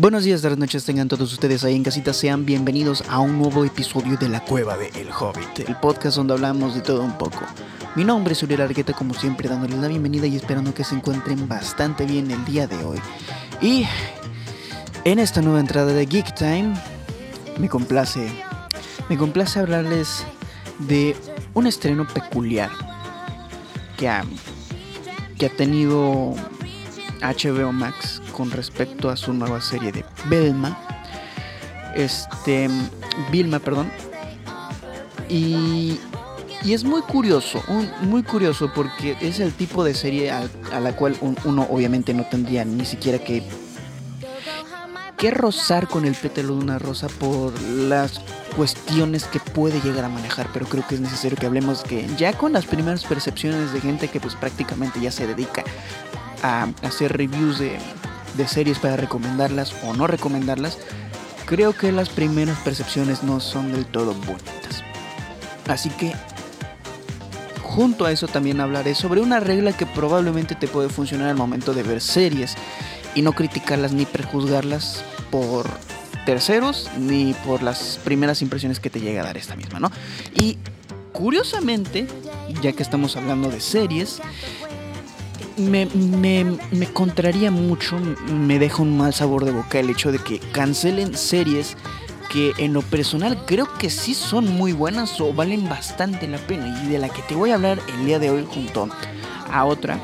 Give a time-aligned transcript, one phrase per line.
[0.00, 3.66] Buenos días, tardes, noches, tengan todos ustedes ahí en casita, sean bienvenidos a un nuevo
[3.66, 7.40] episodio de La Cueva de El Hobbit, el podcast donde hablamos de todo un poco.
[7.96, 11.46] Mi nombre es Uriel Argueta, como siempre, dándoles la bienvenida y esperando que se encuentren
[11.46, 12.98] bastante bien el día de hoy.
[13.60, 13.84] Y
[15.04, 16.72] en esta nueva entrada de Geek Time,
[17.58, 18.26] me complace,
[19.10, 20.24] me complace hablarles
[20.78, 21.14] de
[21.52, 22.70] un estreno peculiar
[23.98, 24.24] que ha,
[25.36, 26.34] que ha tenido
[27.20, 30.78] HBO Max con respecto a su nueva serie de Belma.
[31.94, 32.70] Este.
[33.30, 33.92] Vilma, perdón.
[35.28, 36.00] Y.
[36.62, 37.62] Y es muy curioso,
[38.02, 40.46] muy curioso porque es el tipo de serie a,
[40.78, 43.42] la cual uno obviamente no tendría ni siquiera que,
[45.16, 48.20] que rozar con el pétalo de una rosa por las
[48.54, 52.34] cuestiones que puede llegar a manejar, pero creo que es necesario que hablemos que ya
[52.34, 55.64] con las primeras percepciones de gente que pues prácticamente ya se dedica
[56.42, 57.78] a hacer reviews de,
[58.34, 60.78] de series para recomendarlas o no recomendarlas,
[61.46, 64.84] creo que las primeras percepciones no son del todo bonitas.
[65.68, 66.12] Así que
[67.62, 71.72] junto a eso también hablaré sobre una regla que probablemente te puede funcionar al momento
[71.72, 72.56] de ver series
[73.14, 75.68] y no criticarlas ni prejuzgarlas por
[76.26, 79.90] terceros ni por las primeras impresiones que te llega a dar esta misma, ¿no?
[80.34, 80.58] Y
[81.12, 82.06] curiosamente,
[82.62, 84.20] ya que estamos hablando de series,
[85.56, 90.38] me, me, contraría mucho, me deja un mal sabor de boca el hecho de que
[90.38, 91.76] cancelen series
[92.30, 96.82] que en lo personal creo que sí son muy buenas o valen bastante la pena.
[96.84, 98.88] Y de la que te voy a hablar el día de hoy junto
[99.50, 99.98] a otra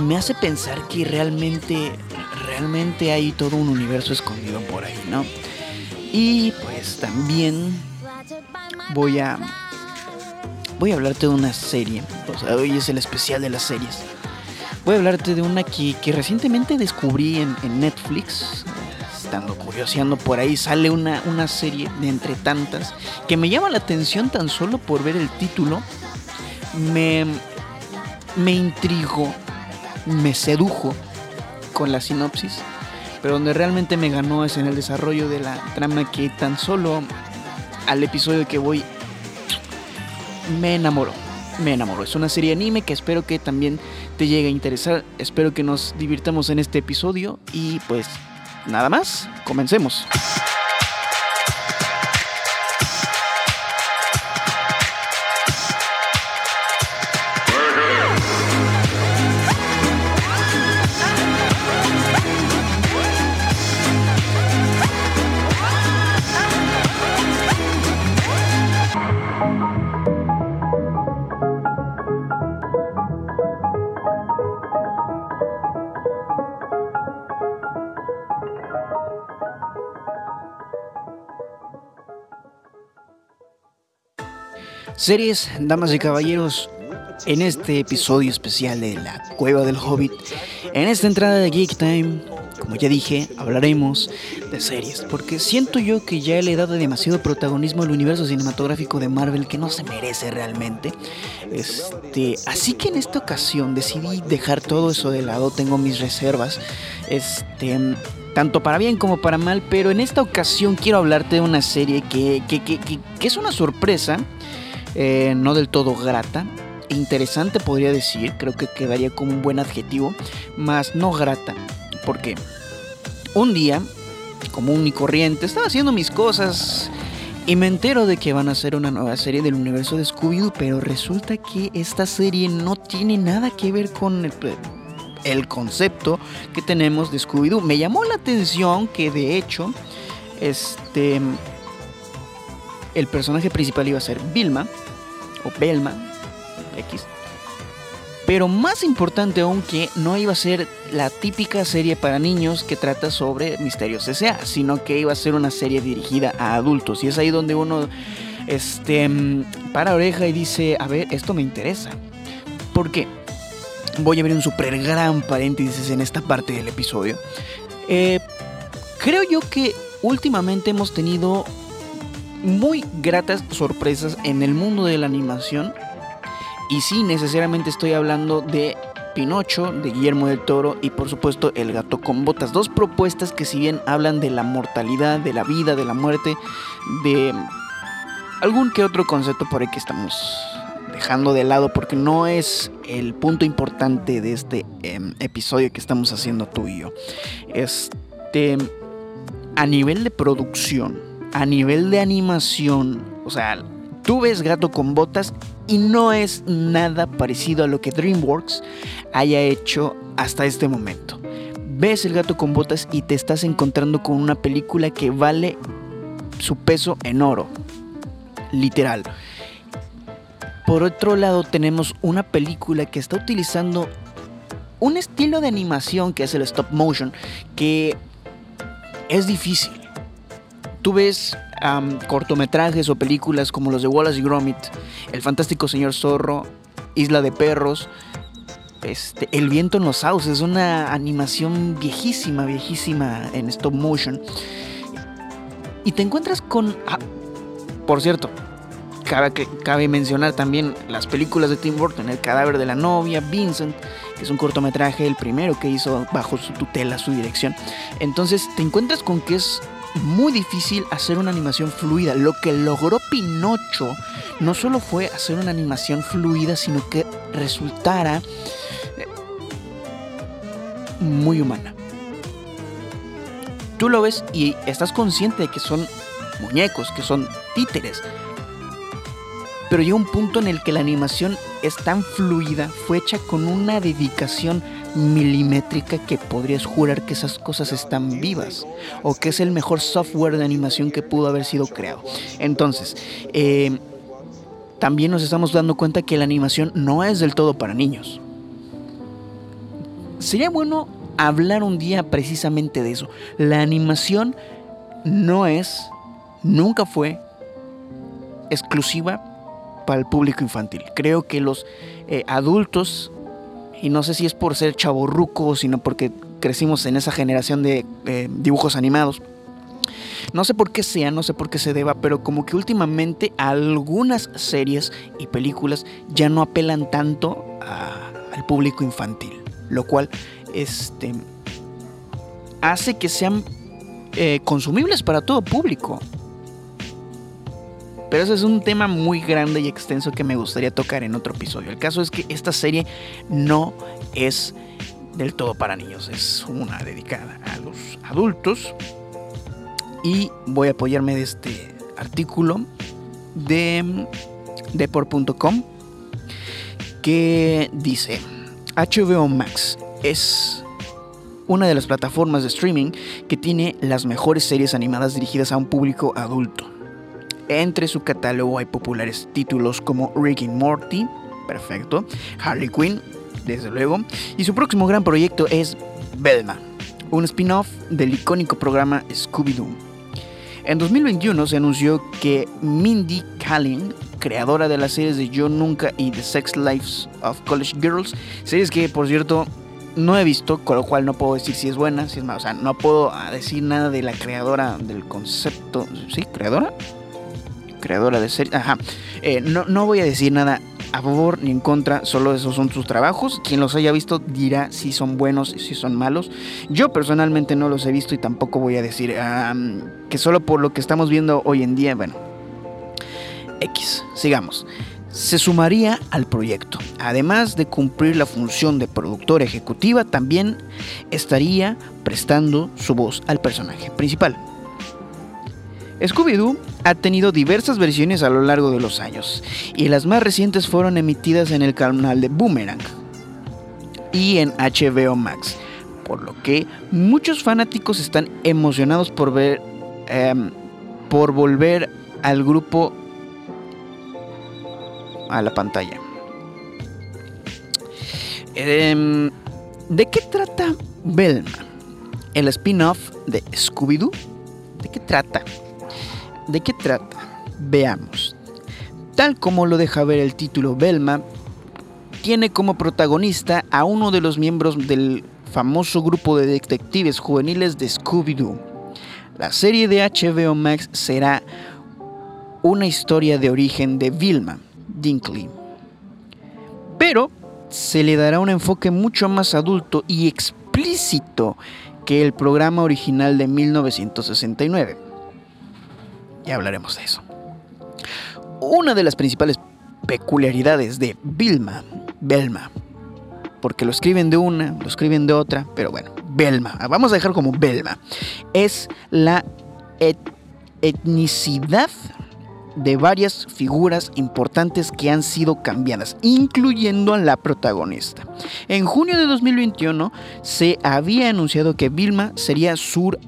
[0.00, 1.92] me hace pensar que realmente
[2.46, 5.24] realmente hay todo un universo escondido por ahí, ¿no?
[6.12, 7.74] Y pues también
[8.94, 9.38] voy a
[10.78, 14.04] voy a hablarte de una serie, o sea, hoy es el especial de las series
[14.86, 18.64] voy a hablarte de una que, recientemente descubrí en, Netflix.
[19.16, 22.94] Estando curioseando por ahí, sale una, una serie de entre tantas
[23.26, 25.82] que me llama la atención tan solo por ver el título.
[26.92, 27.26] Me,
[28.36, 29.34] me intrigó,
[30.06, 30.94] me sedujo
[31.72, 32.60] con la sinopsis,
[33.22, 37.02] pero donde realmente me ganó es en el desarrollo de la trama que tan solo
[37.88, 38.84] al episodio que voy
[40.60, 41.12] me enamoró
[41.58, 42.02] me enamoró.
[42.02, 43.78] Es una serie anime que espero que también
[44.16, 45.04] te llegue a interesar.
[45.18, 48.08] Espero que nos divirtamos en este episodio y pues
[48.66, 50.06] nada más, comencemos.
[84.96, 86.70] Series, damas y caballeros,
[87.26, 90.10] en este episodio especial de La Cueva del Hobbit,
[90.72, 92.22] en esta entrada de Geek Time,
[92.58, 94.08] como ya dije, hablaremos
[94.50, 98.98] de series, porque siento yo que ya le he dado demasiado protagonismo al universo cinematográfico
[98.98, 100.92] de Marvel que no se merece realmente.
[101.52, 106.58] Este, así que en esta ocasión decidí dejar todo eso de lado, tengo mis reservas.
[107.10, 107.78] Este,
[108.34, 112.00] tanto para bien como para mal, pero en esta ocasión quiero hablarte de una serie
[112.00, 114.18] que, que, que, que es una sorpresa
[114.96, 116.46] eh, no del todo grata.
[116.88, 120.14] Interesante podría decir, creo que quedaría como un buen adjetivo,
[120.56, 121.54] más no grata.
[122.04, 122.34] Porque
[123.34, 123.82] un día,
[124.52, 126.90] común y corriente, estaba haciendo mis cosas
[127.46, 130.52] y me entero de que van a hacer una nueva serie del universo de Scooby-Doo,
[130.56, 134.32] pero resulta que esta serie no tiene nada que ver con el,
[135.24, 136.18] el concepto
[136.54, 137.60] que tenemos de Scooby-Doo.
[137.60, 139.72] Me llamó la atención que de hecho,
[140.40, 141.20] este,
[142.94, 144.66] el personaje principal iba a ser Vilma,
[145.44, 145.94] o Belma,
[146.76, 147.04] X.
[148.26, 152.74] Pero más importante aún que no iba a ser la típica serie para niños que
[152.74, 157.04] trata sobre misterios S.A., sino que iba a ser una serie dirigida a adultos.
[157.04, 157.88] Y es ahí donde uno
[158.48, 159.08] este,
[159.72, 161.90] para oreja y dice, a ver, esto me interesa.
[162.72, 163.06] ¿Por qué?
[163.98, 167.16] Voy a abrir un super gran paréntesis en esta parte del episodio.
[167.88, 168.18] Eh,
[168.98, 169.72] creo yo que
[170.02, 171.44] últimamente hemos tenido
[172.46, 175.74] muy gratas sorpresas en el mundo de la animación.
[176.70, 178.76] Y sí, necesariamente estoy hablando de
[179.14, 182.52] Pinocho, de Guillermo del Toro y por supuesto El gato con botas.
[182.52, 186.36] Dos propuestas que si bien hablan de la mortalidad, de la vida, de la muerte,
[187.02, 187.34] de
[188.40, 190.14] algún que otro concepto por ahí que estamos
[190.92, 196.12] dejando de lado porque no es el punto importante de este em, episodio que estamos
[196.12, 196.92] haciendo tú y yo.
[197.54, 198.56] Este
[199.56, 201.00] a nivel de producción,
[201.36, 203.62] a nivel de animación, o sea,
[204.02, 205.34] tú ves Gato con Botas
[205.66, 208.62] y no es nada parecido a lo que DreamWorks
[209.12, 211.20] haya hecho hasta este momento.
[211.78, 215.58] Ves el gato con botas y te estás encontrando con una película que vale
[216.38, 217.48] su peso en oro.
[218.50, 219.02] Literal.
[220.66, 223.90] Por otro lado tenemos una película que está utilizando
[224.80, 227.12] un estilo de animación que es el stop motion
[227.56, 227.94] que
[229.10, 229.85] es difícil.
[230.86, 231.36] Tú ves
[232.06, 234.56] cortometrajes o películas como los de Wallace y Gromit,
[235.10, 236.46] El Fantástico Señor Zorro,
[236.94, 237.88] Isla de Perros,
[238.84, 244.22] este, El Viento en los Sauces, es una animación viejísima, viejísima en stop motion.
[245.84, 246.76] Y te encuentras con...
[246.86, 247.00] Ah,
[247.84, 248.30] por cierto,
[249.02, 249.32] cabe,
[249.64, 253.74] cabe mencionar también las películas de Tim Burton, El cadáver de la novia, Vincent,
[254.16, 257.56] que es un cortometraje, el primero que hizo bajo su tutela, su dirección.
[257.98, 259.60] Entonces te encuentras con que es
[259.94, 262.14] muy difícil hacer una animación fluida.
[262.14, 263.94] Lo que logró Pinocho
[264.40, 268.22] no solo fue hacer una animación fluida, sino que resultara
[268.96, 269.06] eh,
[271.00, 271.74] muy humana.
[273.78, 275.86] Tú lo ves y estás consciente de que son
[276.40, 278.02] muñecos, que son títeres.
[279.76, 283.46] Pero llega un punto en el que la animación es tan fluida, fue hecha con
[283.46, 284.62] una dedicación
[284.94, 288.66] milimétrica que podrías jurar que esas cosas están vivas
[289.02, 292.02] o que es el mejor software de animación que pudo haber sido creado.
[292.38, 292.96] Entonces,
[293.34, 293.78] eh,
[294.78, 298.18] también nos estamos dando cuenta que la animación no es del todo para niños.
[300.20, 300.88] Sería bueno
[301.18, 303.10] hablar un día precisamente de eso.
[303.36, 304.36] La animación
[305.04, 305.82] no es,
[306.42, 307.20] nunca fue
[308.48, 309.34] exclusiva
[309.86, 310.82] para el público infantil.
[310.94, 311.64] Creo que los
[312.08, 313.10] eh, adultos
[313.80, 316.10] y no sé si es por ser chaborruco, sino porque
[316.40, 317.84] crecimos en esa generación de
[318.28, 319.22] dibujos animados.
[320.32, 323.32] No sé por qué sea, no sé por qué se deba, pero como que últimamente
[323.36, 329.32] algunas series y películas ya no apelan tanto al público infantil,
[329.68, 330.08] lo cual
[330.54, 331.12] este,
[332.60, 333.44] hace que sean
[334.14, 336.00] eh, consumibles para todo público.
[338.10, 341.34] Pero ese es un tema muy grande y extenso que me gustaría tocar en otro
[341.34, 341.70] episodio.
[341.70, 342.86] El caso es que esta serie
[343.28, 343.74] no
[344.14, 344.54] es
[345.16, 348.74] del todo para niños, es una dedicada a los adultos.
[350.04, 352.60] Y voy a apoyarme de este artículo
[353.34, 354.06] de
[354.72, 355.62] depor.com
[357.02, 358.20] que dice
[358.76, 360.64] HBO Max es
[361.46, 362.92] una de las plataformas de streaming
[363.28, 366.65] que tiene las mejores series animadas dirigidas a un público adulto.
[367.48, 371.06] Entre su catálogo hay populares títulos como Rick and Morty,
[371.46, 372.04] perfecto,
[372.42, 373.00] Harley Quinn,
[373.44, 374.00] desde luego,
[374.36, 375.76] y su próximo gran proyecto es
[376.18, 376.58] Velma,
[377.10, 379.68] un spin-off del icónico programa Scooby-Doo.
[380.64, 386.10] En 2021 se anunció que Mindy Kaling, creadora de las series de Yo Nunca y
[386.10, 389.46] The Sex Lives of College Girls, series que por cierto
[389.94, 392.38] no he visto, con lo cual no puedo decir si es buena, si es mala,
[392.38, 396.22] o sea, no puedo decir nada de la creadora del concepto, ¿sí?
[396.22, 396.72] ¿Creadora?
[397.86, 398.54] Creadora de series.
[398.54, 398.76] Ajá.
[399.22, 400.60] Eh, no, no voy a decir nada
[400.92, 403.40] a favor ni en contra, solo esos son sus trabajos.
[403.44, 406.30] Quien los haya visto dirá si son buenos y si son malos.
[406.68, 409.14] Yo personalmente no los he visto y tampoco voy a decir
[410.10, 412.14] que solo por lo que estamos viendo hoy en día, bueno,
[413.60, 414.66] X, sigamos.
[415.10, 416.78] Se sumaría al proyecto.
[416.98, 420.58] Además de cumplir la función de productora ejecutiva, también
[421.10, 424.36] estaría prestando su voz al personaje principal.
[426.00, 429.42] Scooby-Doo ha tenido diversas versiones a lo largo de los años
[429.74, 432.78] y las más recientes fueron emitidas en el canal de Boomerang
[434.12, 435.56] y en HBO Max,
[436.04, 439.60] por lo que muchos fanáticos están emocionados por ver
[440.06, 440.52] em,
[441.08, 441.90] por volver
[442.22, 442.92] al grupo
[445.28, 445.98] a la pantalla.
[448.54, 449.32] Em,
[449.88, 451.50] ¿De qué trata Velma?
[452.34, 454.12] El spin-off de Scooby-Doo.
[454.82, 455.42] ¿De qué trata?
[456.48, 457.16] ¿De qué trata?
[457.58, 458.36] Veamos.
[459.14, 461.22] Tal como lo deja ver el título Velma,
[462.22, 467.86] tiene como protagonista a uno de los miembros del famoso grupo de detectives juveniles de
[467.86, 468.58] Scooby-Doo.
[469.38, 471.42] La serie de HBO Max será
[472.62, 475.48] una historia de origen de Vilma Dinkley.
[476.98, 477.30] Pero
[477.68, 481.56] se le dará un enfoque mucho más adulto y explícito
[482.04, 485.05] que el programa original de 1969.
[486.46, 487.22] Ya hablaremos de eso.
[488.60, 489.58] Una de las principales
[490.06, 491.82] peculiaridades de Vilma,
[492.20, 492.70] Belma,
[493.60, 497.32] porque lo escriben de una, lo escriben de otra, pero bueno, Belma, vamos a dejar
[497.32, 497.98] como Belma,
[498.52, 499.44] es la
[500.80, 501.90] etnicidad
[502.76, 508.22] de varias figuras importantes que han sido cambiadas, incluyendo a la protagonista.
[508.68, 510.12] En junio de 2021
[510.42, 513.18] se había anunciado que Vilma sería sur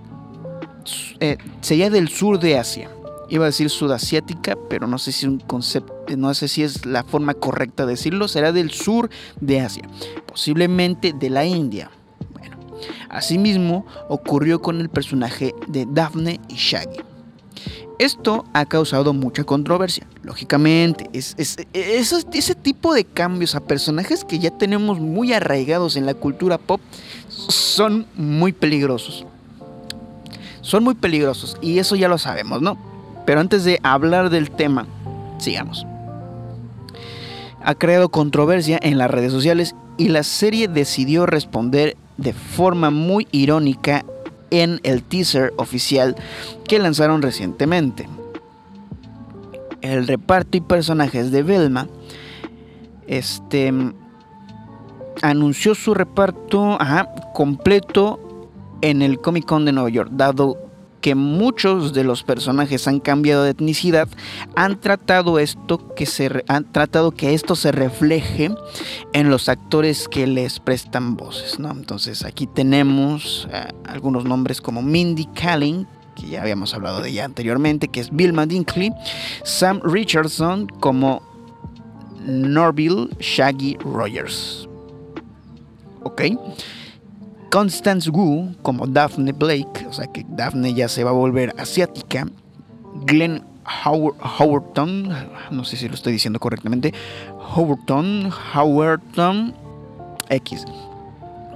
[1.20, 2.88] eh, sería del sur de Asia.
[3.30, 6.86] Iba a decir sudasiática, pero no sé si es un concepto, no sé si es
[6.86, 8.26] la forma correcta de decirlo.
[8.26, 9.88] Será del sur de Asia,
[10.26, 11.90] posiblemente de la India.
[12.32, 12.56] Bueno,
[13.10, 17.00] asimismo ocurrió con el personaje de Daphne y Shaggy.
[17.98, 20.06] Esto ha causado mucha controversia.
[20.22, 26.14] Lógicamente, es, ese tipo de cambios a personajes que ya tenemos muy arraigados en la
[26.14, 26.80] cultura pop
[27.28, 29.26] son muy peligrosos.
[30.60, 32.78] Son muy peligrosos y eso ya lo sabemos, ¿no?
[33.28, 34.86] Pero antes de hablar del tema,
[35.36, 35.86] sigamos.
[37.62, 43.28] Ha creado controversia en las redes sociales y la serie decidió responder de forma muy
[43.30, 44.02] irónica
[44.50, 46.16] en el teaser oficial
[46.66, 48.08] que lanzaron recientemente.
[49.82, 51.86] El reparto y personajes de Velma
[53.08, 53.74] este
[55.20, 56.78] anunció su reparto
[57.34, 58.48] completo
[58.80, 60.67] en el Comic Con de Nueva York, dado
[61.00, 64.08] que muchos de los personajes han cambiado de etnicidad,
[64.56, 68.50] han tratado esto que se han tratado que esto se refleje
[69.12, 71.70] en los actores que les prestan voces, ¿no?
[71.70, 75.86] Entonces aquí tenemos eh, algunos nombres como Mindy Kaling,
[76.16, 78.92] que ya habíamos hablado de ella anteriormente, que es Vilma Dinkley,
[79.44, 81.22] Sam Richardson como
[82.26, 84.68] Norville Shaggy Rogers.
[86.02, 86.22] ¿Ok?
[87.50, 92.26] Constance Wu como Daphne Blake, o sea que Daphne ya se va a volver asiática.
[93.06, 93.44] Glenn
[94.38, 95.08] Howerton,
[95.50, 96.92] no sé si lo estoy diciendo correctamente,
[97.54, 99.54] Howerton, Howerton
[100.30, 100.64] X,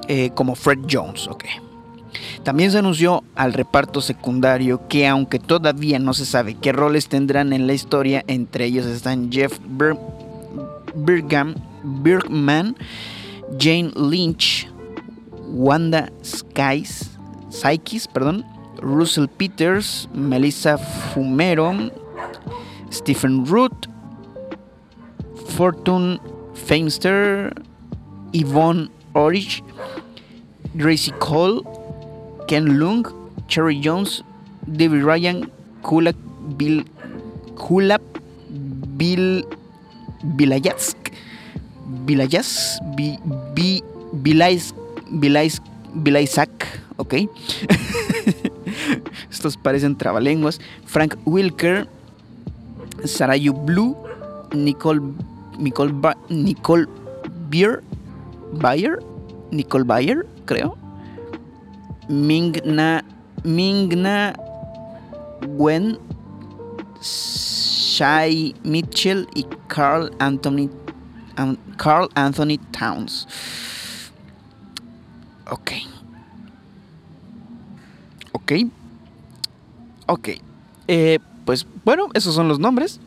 [0.08, 1.28] eh, como Fred Jones.
[2.42, 7.52] También se anunció al reparto secundario que aunque todavía no se sabe qué roles tendrán
[7.52, 9.58] en la historia, entre ellos están Jeff
[10.94, 12.76] Bergman,
[13.58, 14.71] Jane Lynch,
[15.52, 17.12] Wanda Skies,
[17.52, 18.44] Sykes, perdón,
[18.80, 21.92] Russell Peters, Melissa Fumero,
[22.90, 23.88] Stephen Root,
[25.52, 26.18] Fortune
[26.54, 27.52] Famester,
[28.32, 29.62] Yvonne Orich,
[30.76, 31.62] Gracie Cole,
[32.48, 33.04] Ken Lung,
[33.46, 34.24] Cherry Jones,
[34.66, 35.50] David Ryan,
[35.82, 36.16] Kulak
[36.56, 36.82] Bill,
[37.56, 38.00] Kulap
[38.96, 39.44] Bill
[40.36, 40.96] Vilayatsk,
[42.06, 42.80] Vilayas,
[44.24, 44.74] Vilaysk,
[45.12, 46.50] Bilaisak,
[46.96, 47.14] ok.
[49.30, 50.60] Estos parecen trabalenguas.
[50.86, 51.88] Frank Wilker,
[53.04, 53.96] Sarayu Blue,
[54.54, 55.00] Nicole,
[55.58, 55.92] Nicole,
[56.28, 56.86] Nicole
[57.50, 57.82] Beer,
[58.52, 58.98] Bayer,
[59.50, 60.76] Nicole Bayer, creo.
[62.08, 63.04] Mingna,
[63.44, 64.34] Mingna
[65.56, 65.98] Gwen,
[67.00, 70.68] Shai Mitchell y Carl Anthony,
[71.76, 73.26] Carl Anthony Towns.
[75.50, 75.72] Ok.
[78.32, 78.52] Ok.
[80.06, 80.28] Ok.
[80.88, 83.00] Eh, pues bueno, esos son los nombres.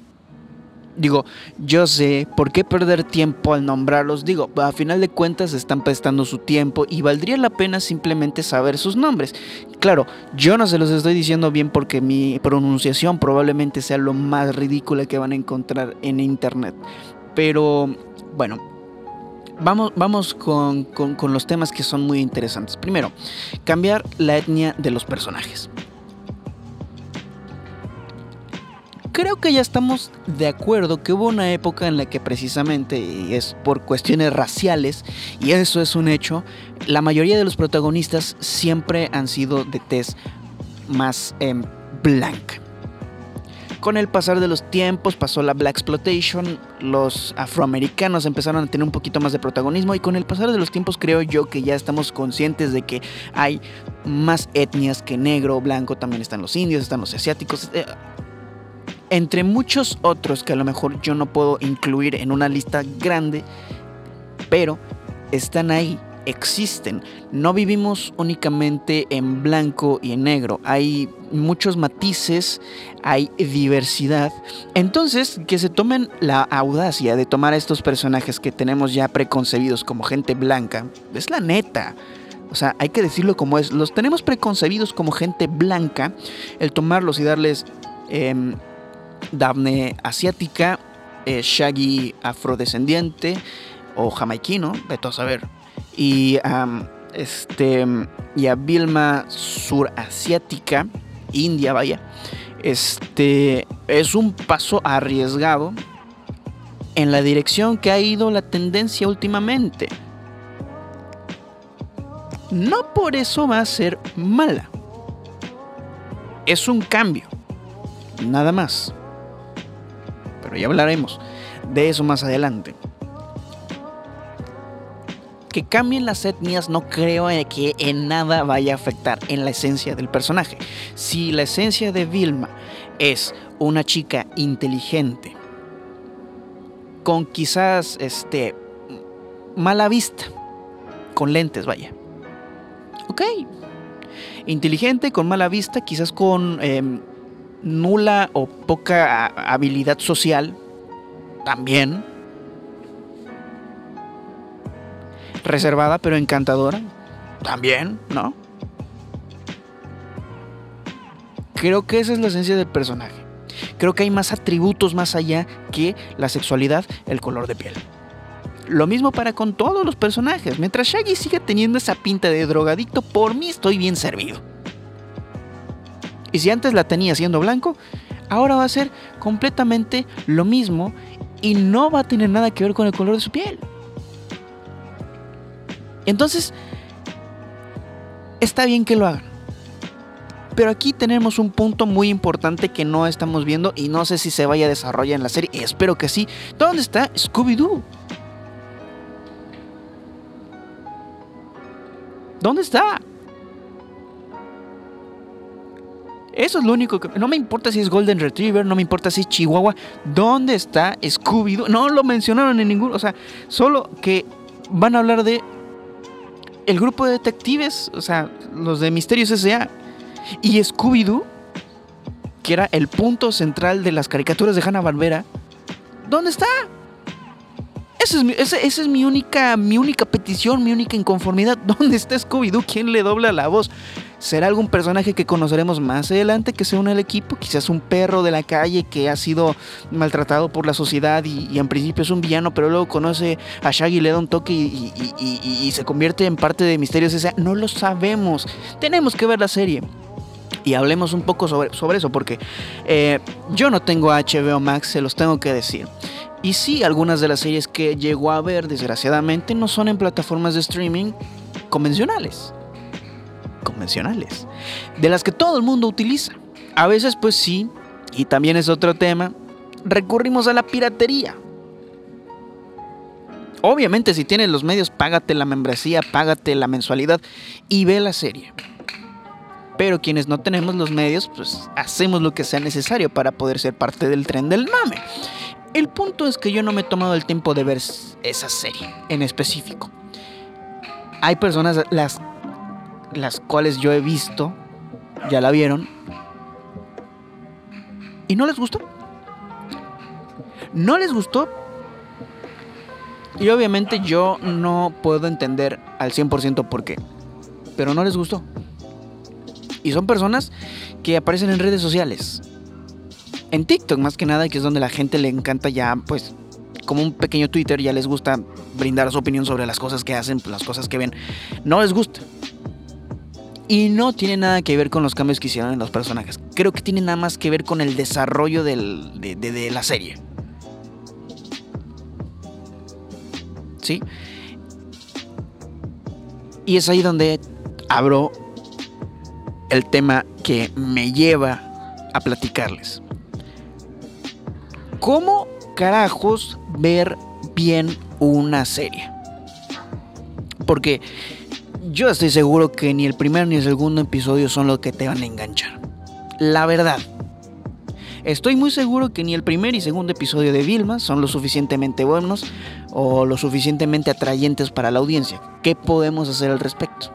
[0.98, 1.26] Digo,
[1.58, 4.24] yo sé por qué perder tiempo al nombrarlos.
[4.24, 8.78] Digo, a final de cuentas están prestando su tiempo y valdría la pena simplemente saber
[8.78, 9.36] sus nombres.
[9.80, 14.56] Claro, yo no se los estoy diciendo bien porque mi pronunciación probablemente sea lo más
[14.56, 16.76] ridícula que van a encontrar en internet.
[17.36, 17.94] Pero
[18.38, 18.75] bueno,
[19.60, 20.88] Vamos, con,
[21.22, 22.78] los temas que son muy interesantes.
[22.78, 23.12] Primero,
[23.64, 25.70] cambiar la etnia de los personajes.
[29.12, 33.34] Creo que ya estamos de acuerdo que hubo una época en la que precisamente, y
[33.34, 35.06] es por cuestiones raciales,
[35.40, 36.44] y eso es un hecho,
[36.86, 40.18] la mayoría de los protagonistas siempre han sido de tez
[40.90, 41.64] más em,
[42.04, 42.65] blanca.
[43.86, 48.84] Con el pasar de los tiempos pasó la Black Exploitation, los afroamericanos empezaron a tener
[48.84, 51.62] un poquito más de protagonismo y con el pasar de los tiempos creo yo que
[51.62, 53.04] ya estamos conscientes de que
[53.36, 53.62] hay
[54.04, 57.86] más etnias que negro, blanco, también están los indios, están los asiáticos, eh,
[59.12, 63.44] entre muchos otros que a lo mejor yo no puedo incluir en una lista grande,
[64.50, 64.80] pero
[65.32, 67.04] están ahí existen.
[67.32, 70.60] No vivimos únicamente en blanco y en negro.
[70.64, 72.62] Hay muchos matices,
[73.04, 74.32] hay diversidad.
[74.74, 79.84] Entonces, que se tomen la audacia de tomar a estos personajes que tenemos ya preconcebidos
[79.84, 81.96] como gente blanca, es la neta.
[82.52, 83.72] O sea, hay que decirlo como es.
[83.72, 86.14] Los tenemos preconcebidos como gente blanca.
[86.60, 87.66] El tomarlos y darles
[88.10, 88.56] eh,
[89.32, 90.80] Daphne asiática,
[91.26, 93.38] eh, Shaggy afrodescendiente
[93.96, 95.48] o jamaiquino, de a saber
[95.96, 96.40] y
[97.14, 97.86] este
[98.36, 100.88] y a Vilma surasiática,
[101.32, 102.02] India, vaya,
[102.64, 105.74] este es un paso arriesgado
[106.96, 109.88] en la dirección que ha ido la tendencia últimamente.
[112.52, 114.70] No por eso va a ser mala.
[116.46, 117.28] Es un cambio.
[118.26, 118.94] Nada más.
[120.42, 121.20] Pero ya hablaremos
[121.74, 122.76] de eso más adelante.
[125.56, 129.96] Que cambien las etnias no creo que en nada vaya a afectar en la esencia
[129.96, 130.58] del personaje.
[130.96, 132.50] Si la esencia de Vilma
[133.00, 135.34] es una chica inteligente,
[137.04, 138.54] con quizás este
[139.56, 140.26] mala vista,
[141.14, 141.94] con lentes, vaya.
[143.08, 143.22] Ok.
[144.48, 147.00] Inteligente, con mala vista, quizás con em,
[147.64, 150.54] nula o poca habilidad social,
[151.46, 152.04] también.
[155.46, 156.82] Reservada pero encantadora,
[157.42, 158.34] también, ¿no?
[161.54, 163.16] Creo que esa es la esencia del personaje.
[163.78, 167.74] Creo que hay más atributos más allá que la sexualidad, el color de piel.
[168.68, 170.60] Lo mismo para con todos los personajes.
[170.60, 174.42] Mientras Shaggy siga teniendo esa pinta de drogadicto, por mí estoy bien servido.
[176.32, 177.78] Y si antes la tenía siendo blanco,
[178.30, 180.94] ahora va a ser completamente lo mismo
[181.42, 183.60] y no va a tener nada que ver con el color de su piel.
[186.06, 186.54] Entonces,
[188.40, 189.24] está bien que lo hagan.
[190.56, 194.32] Pero aquí tenemos un punto muy importante que no estamos viendo y no sé si
[194.32, 195.50] se vaya a desarrollar en la serie.
[195.54, 196.28] Espero que sí.
[196.58, 197.82] ¿Dónde está Scooby-Doo?
[202.40, 203.02] ¿Dónde está?
[206.32, 207.10] Eso es lo único que...
[207.18, 209.76] No me importa si es Golden Retriever, no me importa si es Chihuahua.
[210.06, 211.68] ¿Dónde está Scooby-Doo?
[211.70, 212.94] No lo mencionaron en ningún...
[212.94, 213.14] O sea,
[213.48, 214.26] solo que
[214.70, 215.42] van a hablar de...
[216.66, 219.70] El grupo de detectives, o sea, los de Misterios S.A.
[220.42, 221.24] Y Scooby-Doo,
[222.42, 225.26] que era el punto central de las caricaturas de Hanna-Barbera,
[226.10, 226.48] ¿dónde está?
[228.38, 231.58] Esa es, mi, única, mi única petición, mi única inconformidad.
[231.66, 232.64] ¿Dónde está Scooby-Doo?
[232.66, 233.72] ¿Quién le dobla la voz?
[234.20, 237.36] ¿Será algún personaje que conoceremos más adelante que se une al equipo?
[237.36, 239.56] Quizás un perro de la calle que ha sido
[239.92, 244.00] maltratado por la sociedad y, en principio es un villano, pero luego conoce a Shaggy,
[244.00, 247.14] le da un toque y, se convierte en parte de Misterios.
[247.38, 248.48] No lo sabemos.
[248.80, 249.82] Tenemos que ver la serie
[250.64, 252.40] y hablemos un poco sobre, sobre eso, porque
[252.86, 253.20] eh,
[253.52, 255.88] yo no tengo HBO Max, se los tengo que decir.
[256.42, 260.54] Y sí, algunas de las series que llego a ver, desgraciadamente, no son en plataformas
[260.54, 261.12] de streaming
[261.70, 262.54] convencionales.
[263.66, 264.48] Convencionales.
[265.02, 266.32] De las que todo el mundo utiliza.
[266.78, 267.68] A veces, pues sí,
[268.14, 269.34] y también es otro tema,
[269.84, 271.36] recurrimos a la piratería.
[273.62, 277.20] Obviamente, si tienes los medios, págate la membresía, págate la mensualidad
[277.68, 278.54] y ve la serie.
[279.78, 283.76] Pero quienes no tenemos los medios, pues hacemos lo que sea necesario para poder ser
[283.76, 285.02] parte del tren del mame.
[285.74, 288.94] El punto es que yo no me he tomado el tiempo de ver esa serie
[289.10, 289.90] en específico.
[291.22, 292.22] Hay personas las,
[293.16, 294.54] las cuales yo he visto,
[295.30, 295.88] ya la vieron,
[298.28, 298.80] y no les gustó.
[300.74, 301.50] No les gustó.
[303.40, 306.98] Y obviamente yo no puedo entender al 100% por qué.
[307.76, 308.44] Pero no les gustó.
[309.84, 310.52] Y son personas
[311.04, 312.42] que aparecen en redes sociales.
[313.52, 316.34] En TikTok más que nada, que es donde la gente le encanta ya, pues,
[316.86, 318.40] como un pequeño Twitter, ya les gusta
[318.78, 321.14] brindar su opinión sobre las cosas que hacen, las cosas que ven.
[321.64, 322.22] No les gusta.
[323.68, 326.40] Y no tiene nada que ver con los cambios que hicieron en los personajes.
[326.54, 330.18] Creo que tiene nada más que ver con el desarrollo de, de la serie.
[333.82, 334.02] ¿Sí?
[336.66, 337.40] Y es ahí donde
[337.90, 338.32] abro
[339.70, 341.62] el tema que me lleva
[342.14, 343.02] a platicarles.
[345.00, 347.18] ¿Cómo carajos ver
[347.56, 349.10] bien una serie?
[350.66, 351.02] Porque
[351.92, 355.08] yo estoy seguro que ni el primer ni el segundo episodio son los que te
[355.08, 355.80] van a enganchar.
[356.40, 356.98] La verdad.
[358.24, 362.04] Estoy muy seguro que ni el primer y segundo episodio de Vilma son lo suficientemente
[362.04, 362.44] buenos
[362.92, 365.40] o lo suficientemente atrayentes para la audiencia.
[365.62, 367.14] ¿Qué podemos hacer al respecto?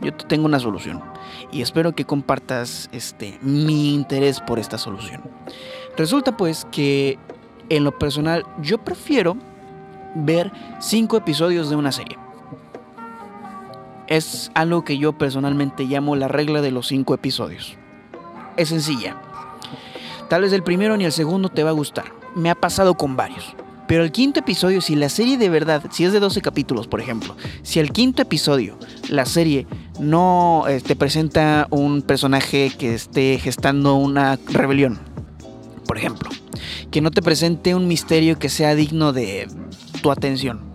[0.00, 1.02] Yo te tengo una solución
[1.50, 5.22] y espero que compartas este, mi interés por esta solución.
[5.96, 7.18] Resulta pues que
[7.68, 9.36] en lo personal yo prefiero
[10.14, 12.16] ver cinco episodios de una serie.
[14.08, 17.76] Es algo que yo personalmente llamo la regla de los cinco episodios.
[18.56, 19.20] Es sencilla.
[20.28, 22.06] Tal vez el primero ni el segundo te va a gustar.
[22.34, 23.54] Me ha pasado con varios.
[23.86, 27.00] Pero el quinto episodio, si la serie de verdad, si es de 12 capítulos, por
[27.00, 29.66] ejemplo, si el quinto episodio, la serie
[29.98, 34.98] no te este, presenta un personaje que esté gestando una rebelión,
[35.86, 36.28] por ejemplo.
[36.90, 39.48] Que no te presente un misterio que sea digno de
[40.02, 40.67] tu atención.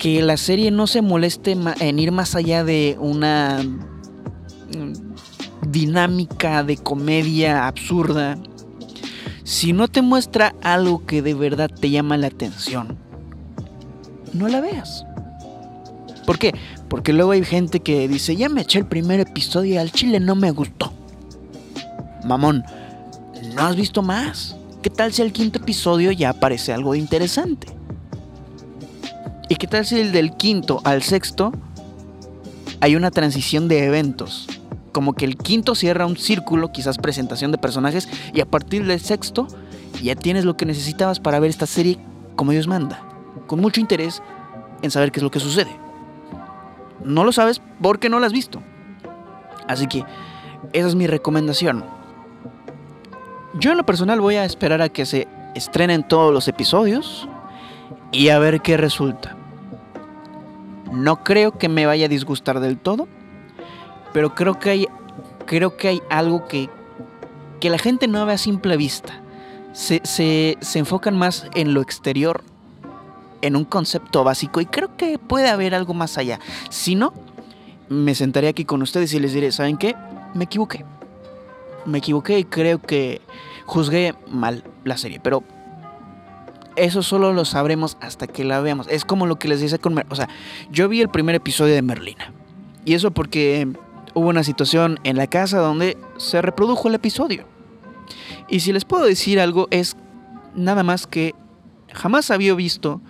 [0.00, 6.76] Que la serie no se moleste en ir más allá de una mm, dinámica de
[6.76, 8.38] comedia absurda.
[9.44, 12.98] Si no te muestra algo que de verdad te llama la atención,
[14.32, 15.06] no la veas.
[16.26, 16.54] ¿Por qué?
[16.88, 20.20] Porque luego hay gente que dice, ya me eché el primer episodio y al chile
[20.20, 20.92] no me gustó.
[22.24, 22.64] Mamón,
[23.54, 24.56] ¿no has visto más?
[24.82, 27.75] ¿Qué tal si el quinto episodio ya aparece algo interesante?
[29.48, 31.52] ¿Y qué tal si el del quinto al sexto
[32.80, 34.46] hay una transición de eventos?
[34.92, 39.00] Como que el quinto cierra un círculo, quizás presentación de personajes, y a partir del
[39.00, 39.46] sexto
[40.02, 41.98] ya tienes lo que necesitabas para ver esta serie
[42.34, 43.02] como Dios manda,
[43.46, 44.22] con mucho interés
[44.82, 45.86] en saber qué es lo que sucede
[47.06, 48.62] no lo sabes porque no lo has visto.
[49.68, 50.04] Así que
[50.72, 51.84] esa es mi recomendación.
[53.54, 57.28] Yo en lo personal voy a esperar a que se estrenen todos los episodios
[58.12, 59.35] y a ver qué resulta.
[60.96, 63.06] No creo que me vaya a disgustar del todo,
[64.14, 64.88] pero creo que hay,
[65.44, 66.70] creo que hay algo que,
[67.60, 69.20] que la gente no ve a simple vista.
[69.72, 72.42] Se, se, se enfocan más en lo exterior
[73.42, 76.40] en un concepto básico y creo que puede haber algo más allá.
[76.70, 77.12] Si no,
[77.90, 79.94] me sentaré aquí con ustedes y les diré, ¿saben qué?
[80.32, 80.86] Me equivoqué.
[81.84, 83.20] Me equivoqué y creo que
[83.66, 85.44] juzgué mal la serie, pero
[86.76, 88.86] eso solo lo sabremos hasta que la veamos.
[88.88, 89.94] Es como lo que les dice con...
[89.94, 90.28] Mer o sea,
[90.70, 92.32] yo vi el primer episodio de Merlina.
[92.84, 93.68] Y eso porque
[94.14, 97.44] hubo una situación en la casa donde se reprodujo el episodio.
[98.48, 99.96] Y si les puedo decir algo es
[100.54, 101.34] nada más que
[101.92, 103.00] jamás había visto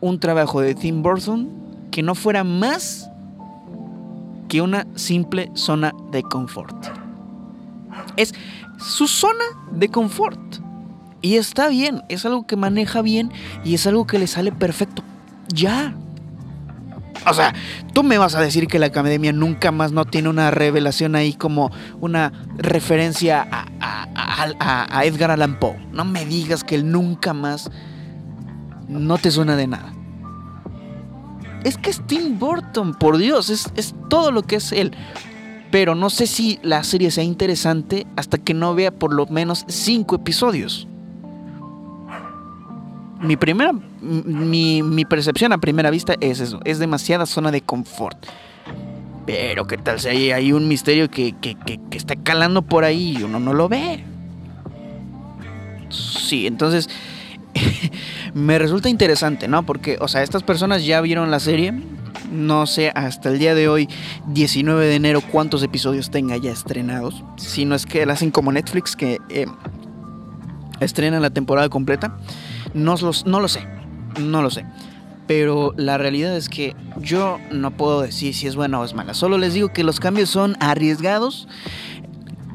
[0.00, 1.48] un trabajo de Tim Burton
[1.90, 3.08] que no fuera más
[4.48, 6.86] que una simple zona de confort.
[8.16, 8.34] Es
[8.78, 10.67] su zona de confort.
[11.20, 13.32] Y está bien, es algo que maneja bien
[13.64, 15.02] y es algo que le sale perfecto.
[15.48, 15.94] Ya.
[17.26, 17.54] O sea,
[17.92, 21.32] tú me vas a decir que la academia nunca más no tiene una revelación ahí
[21.32, 25.76] como una referencia a, Edgar Allan Poe.
[25.92, 27.70] No me digas que él nunca más
[28.88, 29.92] no te suena de nada.
[31.64, 34.92] Es que es Tim Burton, por Dios, es, es todo lo que es él.
[35.70, 39.64] Pero no sé si la serie sea interesante hasta que no vea por lo menos
[39.68, 40.88] cinco episodios.
[43.20, 48.16] Mi primera, mi, mi, percepción a primera vista es eso, es demasiada zona de confort.
[49.26, 53.16] Pero qué tal si hay, hay un misterio que, que, que, está calando por ahí
[53.18, 54.04] y uno no lo ve.
[55.90, 56.88] Sí, entonces
[58.34, 59.64] me resulta interesante, ¿no?
[59.66, 61.72] Porque, o sea, estas personas ya vieron la serie.
[62.30, 63.88] No sé hasta el día de hoy,
[64.28, 67.22] 19 de enero, cuántos episodios tenga ya estrenados.
[67.36, 69.46] Si no es que la hacen como Netflix, que eh,
[70.80, 72.16] estrenan la temporada completa.
[72.74, 73.66] No, no lo sé,
[74.20, 74.64] no lo sé.
[75.26, 79.12] Pero la realidad es que yo no puedo decir si es buena o es mala.
[79.12, 81.48] Solo les digo que los cambios son arriesgados.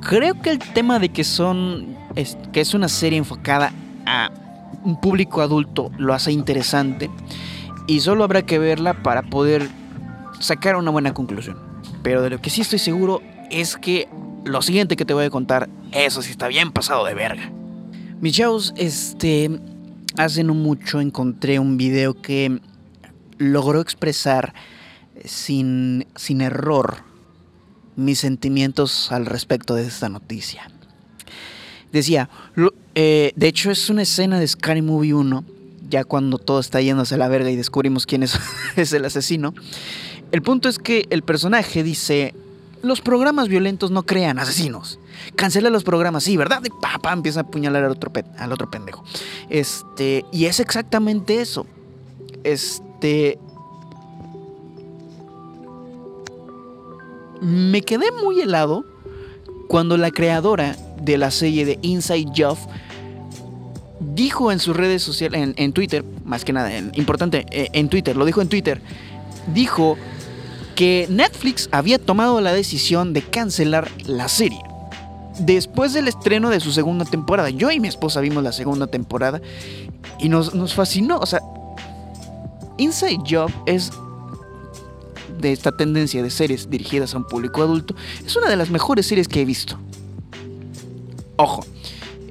[0.02, 1.96] Creo que el tema de que son.
[2.52, 3.72] que es una serie enfocada
[4.06, 4.32] a
[4.84, 7.10] un público adulto lo hace interesante
[7.88, 9.68] y solo habrá que verla para poder
[10.40, 11.58] sacar una buena conclusión.
[12.02, 14.10] Pero de lo que sí estoy seguro es que
[14.46, 17.52] lo siguiente que te voy a contar, eso sí está bien pasado de verga.
[18.24, 18.40] Mis
[18.78, 19.52] este,
[20.16, 22.62] hace no mucho encontré un video que
[23.38, 24.54] logró expresar
[25.26, 27.00] sin, sin error
[27.98, 30.72] mis sentimientos al respecto de esta noticia.
[31.92, 32.30] Decía,
[32.96, 35.44] eh, de hecho es una escena de Scary Movie 1,
[35.90, 38.40] ya cuando todo está yéndose a la verga y descubrimos quién es,
[38.78, 39.54] es el asesino.
[40.32, 42.34] El punto es que el personaje dice,
[42.84, 44.98] los programas violentos no crean asesinos.
[45.36, 46.62] Cancela los programas, sí, ¿verdad?
[46.64, 49.04] Y papá empieza a apuñalar al otro, al otro pendejo.
[49.50, 51.66] Este, y es exactamente eso.
[52.44, 53.40] Este.
[57.42, 58.86] Me quedé muy helado
[59.68, 62.58] cuando la creadora de la serie de Inside Job
[64.14, 68.26] dijo en sus redes sociales, en, Twitter, más que nada, importante, eh, en Twitter, lo
[68.26, 68.82] dijo en Twitter,
[69.54, 69.98] dijo
[70.76, 74.60] que Netflix había tomado la decisión de cancelar la serie.
[75.40, 79.42] Después del estreno de su segunda temporada, yo y mi esposa vimos la segunda temporada
[80.20, 81.18] y nos, nos fascinó.
[81.20, 81.42] O sea,
[82.78, 83.92] Inside Job es
[85.44, 89.06] de esta tendencia de series dirigidas a un público adulto, es una de las mejores
[89.06, 89.78] series que he visto.
[91.36, 91.66] Ojo,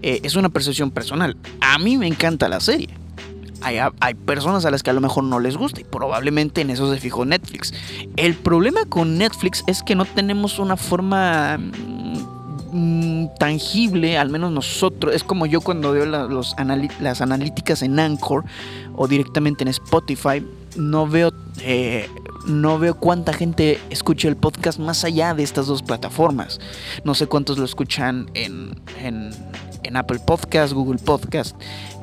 [0.02, 1.36] eh, es una percepción personal.
[1.60, 2.88] A mí me encanta la serie.
[3.60, 6.70] Hay, hay, personas a las que a lo mejor no les gusta y probablemente en
[6.70, 7.72] eso se fijó Netflix.
[8.16, 11.60] El problema con Netflix es que no tenemos una forma
[12.72, 15.14] mm, tangible, al menos nosotros.
[15.14, 16.54] Es como yo cuando veo los
[17.00, 18.44] las analíticas en Anchor
[18.94, 20.44] o directamente en Spotify,
[20.76, 22.08] no veo eh,
[22.46, 26.60] no veo cuánta gente escucha el podcast más allá de estas dos plataformas.
[27.04, 31.54] No sé cuántos lo escuchan en, en, Apple Podcast, Google Podcast,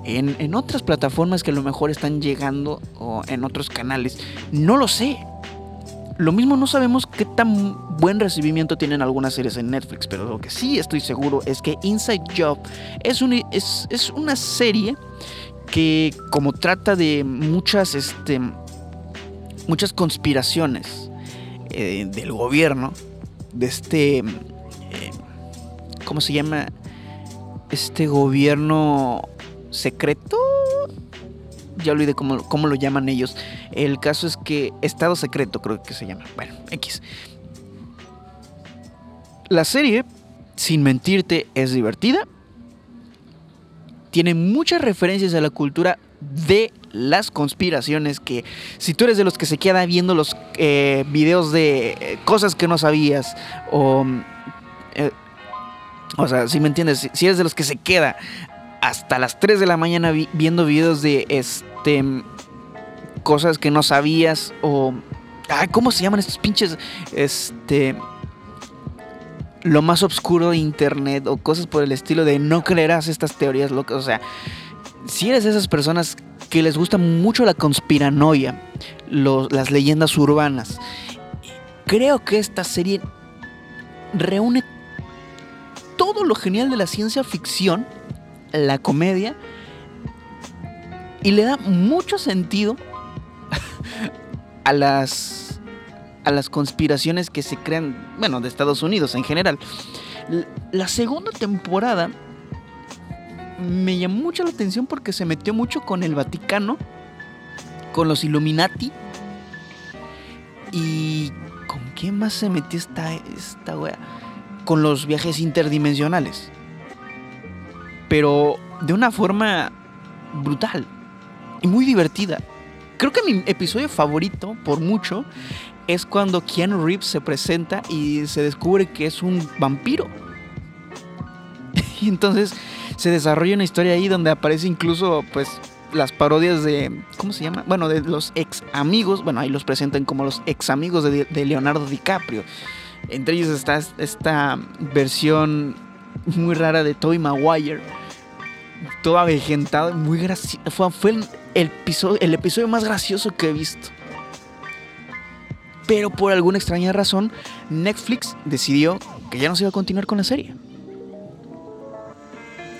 [0.05, 4.19] en, en, otras plataformas que a lo mejor están llegando o en otros canales.
[4.51, 5.17] No lo sé.
[6.19, 10.37] Lo mismo no sabemos qué tan buen recibimiento tienen algunas series en Netflix, pero lo
[10.37, 12.59] que sí estoy seguro es que Inside Job
[13.05, 14.97] es, un, es, una serie
[15.71, 18.41] que como trata de muchas este,
[19.69, 21.09] muchas conspiraciones
[21.69, 22.91] eh, del gobierno,
[23.53, 24.23] de este, eh,
[26.03, 26.67] ¿cómo se llama?
[27.71, 29.21] Este gobierno
[29.69, 30.37] secreto.
[31.83, 33.35] Ya olvidé cómo, cómo lo llaman ellos.
[33.71, 36.25] El caso es que Estado secreto creo que se llama.
[36.35, 37.01] Bueno, X.
[39.49, 40.05] La serie,
[40.55, 42.27] sin mentirte, es divertida.
[44.11, 48.43] Tiene muchas referencias a la cultura de las conspiraciones que
[48.77, 52.55] si tú eres de los que se queda viendo los eh, videos de eh, cosas
[52.55, 53.35] que no sabías
[53.71, 54.05] o
[54.95, 55.11] eh,
[56.17, 58.17] o sea si me entiendes si eres de los que se queda
[58.81, 61.25] hasta las 3 de la mañana viendo videos de
[61.79, 62.23] este
[63.23, 64.93] cosas que no sabías o
[65.71, 66.77] cómo se llaman estos pinches
[67.13, 67.95] este
[69.63, 73.71] lo más oscuro de internet o cosas por el estilo de no creerás estas teorías
[73.71, 74.21] locas o sea
[75.05, 76.17] si eres de esas personas
[76.49, 78.59] que les gusta mucho la conspiranoia,
[79.09, 80.79] las leyendas urbanas,
[81.85, 83.01] creo que esta serie
[84.13, 84.63] reúne
[85.97, 87.85] todo lo genial de la ciencia ficción,
[88.51, 89.35] la comedia,
[91.23, 92.75] y le da mucho sentido
[94.63, 95.59] a las,
[96.23, 99.59] a las conspiraciones que se crean, bueno, de Estados Unidos en general.
[100.71, 102.09] La segunda temporada
[103.59, 106.77] me llamó mucho la atención porque se metió mucho con el Vaticano,
[107.93, 108.91] con los Illuminati.
[110.71, 111.31] ¿Y
[111.67, 113.97] con quién más se metió esta, esta wea?
[114.65, 116.51] Con los viajes interdimensionales.
[118.07, 119.71] Pero de una forma
[120.43, 120.85] brutal
[121.61, 122.39] y muy divertida.
[122.97, 125.25] Creo que mi episodio favorito, por mucho,
[125.87, 130.07] es cuando Keanu Reeves se presenta y se descubre que es un vampiro.
[132.01, 132.53] y entonces
[132.97, 135.49] se desarrolla una historia ahí donde aparece incluso pues
[135.93, 137.63] las parodias de, ¿cómo se llama?
[137.67, 141.85] Bueno, de los ex amigos, bueno, ahí los presentan como los ex amigos de, Leonardo
[141.85, 142.43] DiCaprio.
[143.07, 144.59] Entre ellos está esta
[144.93, 145.75] versión
[146.35, 147.81] muy rara de Tobey Maguire,
[149.01, 150.89] todo avejentado, muy gracioso.
[150.91, 151.27] Fue, el,
[151.67, 153.89] episodio, el episodio más gracioso que he visto.
[155.87, 157.31] Pero por alguna extraña razón,
[157.69, 158.99] Netflix decidió
[159.31, 160.53] que ya no se iba a continuar con la serie.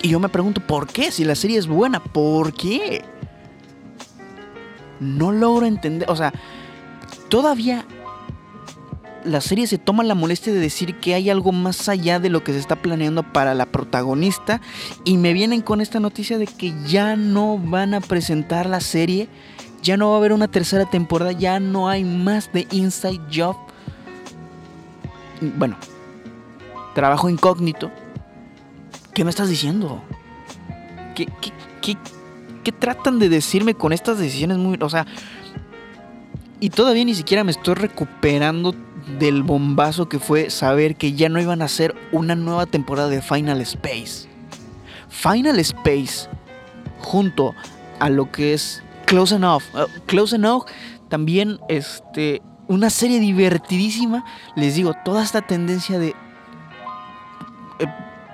[0.02, 1.12] Y yo me pregunto, ¿por qué?
[1.12, 3.04] Si la serie es buena, ¿por qué?
[5.00, 6.10] No logro entender.
[6.10, 6.34] O sea,
[7.30, 7.86] todavía
[9.26, 12.44] la serie se toma la molestia de decir que hay algo más allá de lo
[12.44, 14.62] que se está planeando para la protagonista.
[15.04, 19.28] Y me vienen con esta noticia de que ya no van a presentar la serie.
[19.82, 21.32] Ya no va a haber una tercera temporada.
[21.32, 23.56] Ya no hay más de Inside Job.
[25.42, 25.78] Bueno,
[26.94, 27.90] trabajo incógnito
[29.20, 30.02] ¿Qué me estás diciendo?
[31.14, 31.28] ¿Qué,
[31.82, 34.78] qué, tratan de decirme con estas decisiones muy...
[34.80, 35.06] O sea...
[36.60, 38.76] Y todavía ni siquiera me estoy recuperando
[39.18, 43.22] del bombazo que fue saber que ya no iban a hacer una nueva temporada de
[43.22, 44.28] Final Space.
[45.08, 46.30] Final Space,
[47.00, 47.56] junto
[48.00, 49.64] a lo que es Close Enough.
[49.74, 50.66] Uh, Close Enough
[51.08, 54.26] también, este, una serie divertidísima.
[54.56, 56.10] Les digo, toda esta tendencia de
[57.80, 57.88] eh,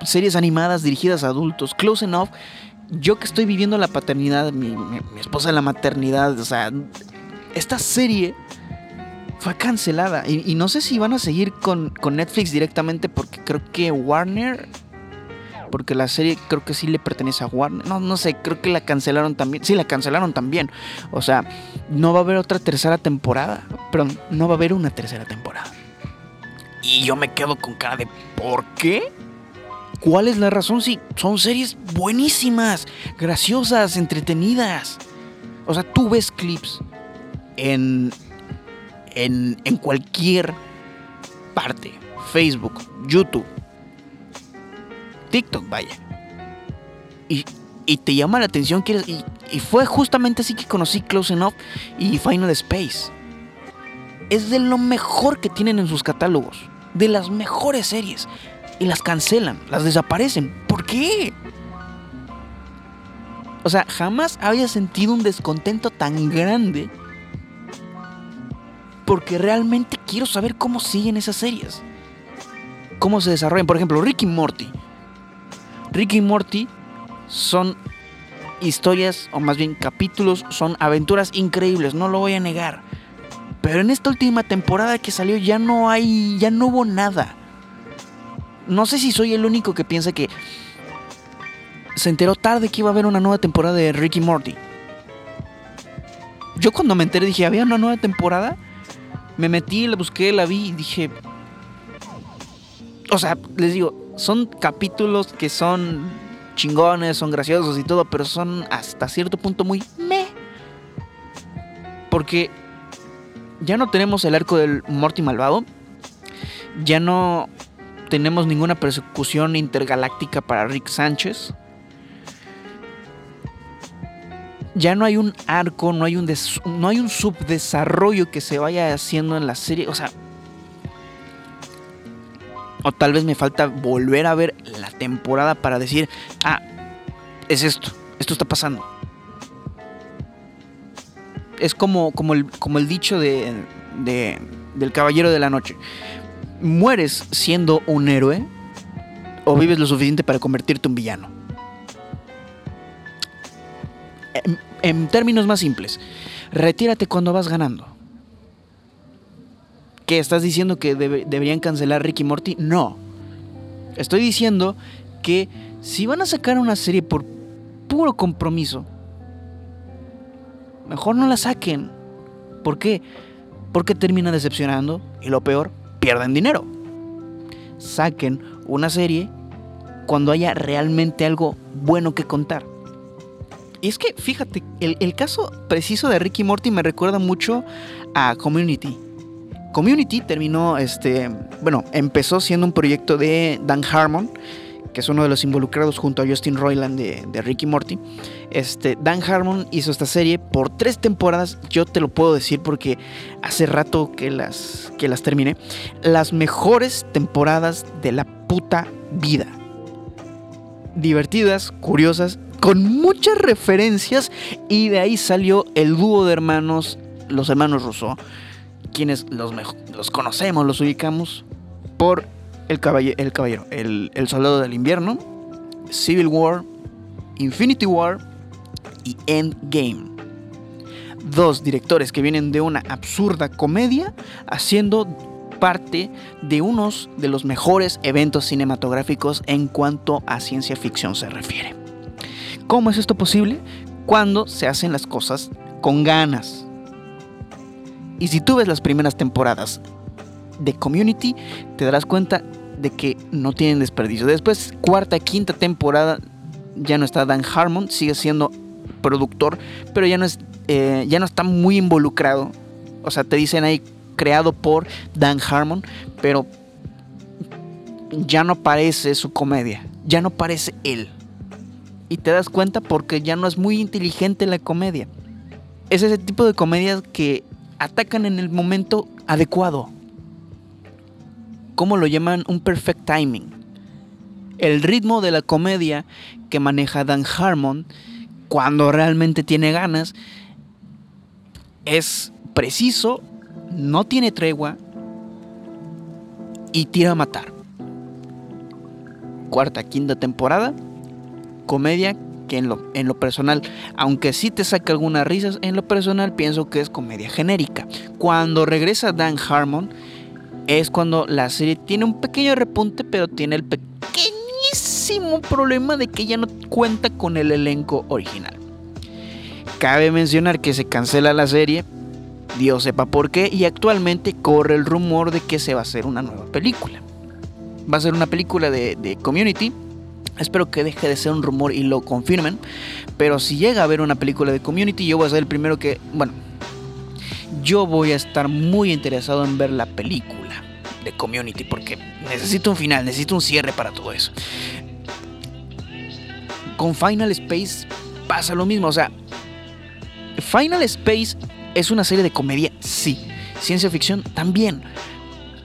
[0.04, 2.28] series animadas dirigidas a adultos, Close Enough,
[2.90, 4.76] yo que estoy viviendo la paternidad, mi,
[5.18, 6.70] esposa la maternidad, o sea,
[7.56, 8.34] esta serie
[9.38, 13.60] fue cancelada y, no sé si van a seguir con, con, Netflix directamente porque creo
[13.72, 14.68] que Warner,
[15.70, 18.70] porque la serie creo que sí le pertenece a Warner, no, no sé, creo que
[18.70, 20.70] la cancelaron también, sí, la cancelaron también,
[21.12, 21.44] o sea,
[21.88, 25.72] no va a haber otra tercera temporada, perdón, no va a haber una tercera temporada.
[26.82, 29.12] Y yo me quedo con cara de ¿por qué?
[30.00, 30.82] ¿Cuál es la razón?
[30.82, 32.86] Si son series buenísimas,
[33.18, 34.98] graciosas, entretenidas.
[35.66, 36.80] O sea, tú ves clips
[37.56, 38.12] en,
[39.14, 40.54] en, en cualquier
[41.54, 41.92] parte.
[42.32, 42.74] Facebook,
[43.06, 43.46] YouTube,
[45.30, 45.96] TikTok, vaya.
[47.28, 47.44] Y,
[47.86, 51.54] y te llama la atención, quieres, y Y fue justamente así que conocí Close Enough
[51.98, 53.12] y Final Space.
[54.28, 56.58] Es de lo mejor que tienen en sus catálogos.
[56.94, 58.28] De las mejores series.
[58.78, 60.52] Y las cancelan, las desaparecen.
[60.66, 61.32] ¿Por qué?
[63.62, 66.90] O sea, jamás había sentido un descontento tan grande.
[69.16, 71.82] Porque realmente quiero saber cómo siguen esas series.
[72.98, 73.66] Cómo se desarrollan.
[73.66, 74.68] Por ejemplo, Ricky Morty.
[75.90, 76.68] Ricky Morty
[77.26, 77.78] son
[78.60, 82.82] historias, o más bien capítulos, son aventuras increíbles, no lo voy a negar.
[83.62, 87.34] Pero en esta última temporada que salió ya no hay, ya no hubo nada.
[88.66, 90.28] No sé si soy el único que piensa que
[91.94, 94.54] se enteró tarde que iba a haber una nueva temporada de Ricky Morty.
[96.58, 98.58] Yo cuando me enteré dije, ¿había una nueva temporada?
[99.36, 101.10] Me metí, la busqué, la vi y dije...
[103.10, 106.10] O sea, les digo, son capítulos que son
[106.56, 110.26] chingones, son graciosos y todo, pero son hasta cierto punto muy me.
[112.10, 112.50] Porque
[113.60, 115.64] ya no tenemos el arco del Morty malvado.
[116.84, 117.48] Ya no
[118.10, 121.54] tenemos ninguna persecución intergaláctica para Rick Sánchez.
[124.76, 126.30] Ya no hay un arco, no hay un,
[126.66, 129.88] no hay un subdesarrollo que se vaya haciendo en la serie.
[129.88, 130.10] O sea,
[132.82, 136.10] o tal vez me falta volver a ver la temporada para decir,
[136.44, 136.60] ah,
[137.48, 138.84] es esto, esto está pasando.
[141.58, 143.54] Es como, como, el, como el dicho de,
[144.04, 145.74] del Caballero de la Noche.
[146.60, 148.44] ¿Mueres siendo un héroe
[149.46, 151.36] o vives lo suficiente para convertirte en un villano?
[154.86, 155.98] En, términos más simples,
[156.52, 157.88] retírate cuando vas ganando.
[160.06, 162.54] ¿Qué estás diciendo que deberían cancelar Ricky Morty?
[162.60, 162.96] No.
[163.96, 164.76] Estoy diciendo
[165.24, 165.48] que
[165.80, 167.24] si van a sacar una serie por
[167.88, 168.84] puro compromiso,
[170.88, 171.90] mejor no la saquen.
[172.62, 173.02] ¿Por qué?
[173.72, 176.64] Porque termina decepcionando y lo peor, pierden dinero.
[177.78, 179.28] Saquen una serie
[180.06, 182.75] cuando haya realmente algo bueno que contar.
[183.80, 187.64] Y es que, fíjate, el, el caso preciso de Ricky Morty me recuerda mucho
[188.14, 188.96] a Community.
[189.76, 194.30] Community terminó, este, bueno, empezó siendo un proyecto de Dan Harmon,
[194.94, 197.98] que es uno de los involucrados junto a Justin Roiland de, Ricky Morty.
[198.50, 202.96] Este, Dan Harmon hizo esta serie por tres temporadas, yo te lo puedo decir porque
[203.42, 205.58] hace rato que las, que las terminé.
[206.02, 209.46] Las mejores temporadas de la puta vida.
[210.94, 214.30] Divertidas, curiosas, con muchas referencias
[214.68, 218.16] y de ahí salió el dúo de hermanos, los hermanos Rousseau
[218.96, 221.44] quienes los, conocemos, los ubicamos
[221.98, 222.24] por
[222.68, 222.80] el,
[223.18, 225.18] el caballero, el, el soldado del invierno,
[225.90, 226.64] Civil War,
[227.36, 228.18] Infinity War
[229.04, 230.16] y Endgame.
[231.30, 234.14] Dos directores que vienen de una absurda comedia
[234.46, 235.06] haciendo
[235.60, 241.85] parte de unos de los mejores eventos cinematográficos en cuanto a ciencia ficción se refiere.
[242.66, 243.60] ¿Cómo es esto posible?
[244.06, 245.50] Cuando se hacen las cosas
[245.80, 246.66] con ganas,
[248.18, 249.80] y si tú ves las primeras temporadas
[250.58, 251.36] de Community,
[251.76, 252.42] te darás cuenta
[252.80, 254.26] de que no tienen desperdicio.
[254.26, 256.18] Después, cuarta, quinta temporada,
[256.76, 258.50] ya no está Dan Harmon, sigue siendo
[259.00, 259.58] productor,
[259.94, 262.50] pero ya no, es, eh, ya no está muy involucrado.
[263.02, 263.82] O sea, te dicen ahí
[264.16, 265.84] creado por Dan Harmon,
[266.20, 266.46] pero
[268.10, 271.10] ya no parece su comedia, ya no parece él.
[272.08, 275.08] Y te das cuenta porque ya no es muy inteligente la comedia.
[275.90, 277.44] Es ese tipo de comedias que
[277.78, 279.90] atacan en el momento adecuado.
[281.74, 282.44] ¿Cómo lo llaman?
[282.48, 283.50] Un perfect timing.
[284.58, 286.04] El ritmo de la comedia
[286.48, 287.86] que maneja Dan Harmon
[288.48, 290.14] cuando realmente tiene ganas
[291.84, 293.20] es preciso,
[293.72, 294.76] no tiene tregua
[296.72, 297.52] y tira a matar.
[299.50, 300.74] Cuarta, quinta temporada,
[301.66, 303.62] comedia que en lo, en lo personal,
[303.96, 307.86] aunque sí te saca algunas risas, en lo personal pienso que es comedia genérica.
[308.18, 309.90] Cuando regresa Dan Harmon,
[310.66, 316.26] es cuando la serie tiene un pequeño repunte, pero tiene el pequeñísimo problema de que
[316.26, 318.56] ya no cuenta con el elenco original.
[319.78, 321.84] Cabe mencionar que se cancela la serie,
[322.58, 326.06] Dios sepa por qué, y actualmente corre el rumor de que se va a hacer
[326.06, 327.00] una nueva película.
[327.92, 329.72] Va a ser una película de, de Community,
[330.38, 332.58] Espero que deje de ser un rumor y lo confirmen.
[333.16, 335.78] Pero si llega a haber una película de Community, yo voy a ser el primero
[335.78, 335.98] que...
[336.12, 336.32] Bueno,
[337.62, 340.62] yo voy a estar muy interesado en ver la película
[341.04, 341.96] de Community porque
[342.28, 344.32] necesito un final, necesito un cierre para todo eso.
[346.76, 347.86] Con Final Space
[348.26, 349.10] pasa lo mismo, o sea,
[350.38, 351.36] Final Space
[351.74, 353.18] es una serie de comedia, sí.
[353.60, 354.82] Ciencia ficción también.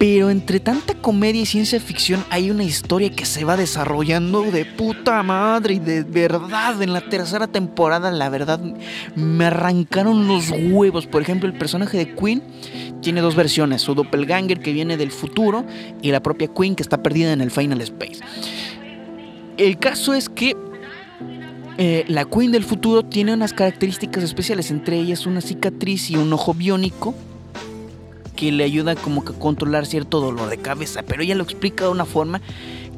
[0.02, 4.66] Pero entre tanta comedia y ciencia ficción hay una historia que se va desarrollando de
[4.66, 6.82] puta madre y de verdad.
[6.82, 8.60] En la tercera temporada, la verdad,
[9.16, 11.06] me arrancaron los huevos.
[11.06, 12.42] Por ejemplo, el personaje de Queen
[13.04, 15.68] tiene dos versiones: su doppelganger que viene del futuro
[16.02, 18.22] y la propia Queen que está perdida en el Final Space.
[19.58, 20.58] El caso es que
[21.78, 26.34] eh, la Queen del futuro tiene unas características especiales, entre ellas una cicatriz y un
[26.34, 27.14] ojo biónico
[28.42, 31.84] que le ayuda como que a controlar cierto dolor de cabeza, pero ella lo explica
[31.84, 32.42] de una forma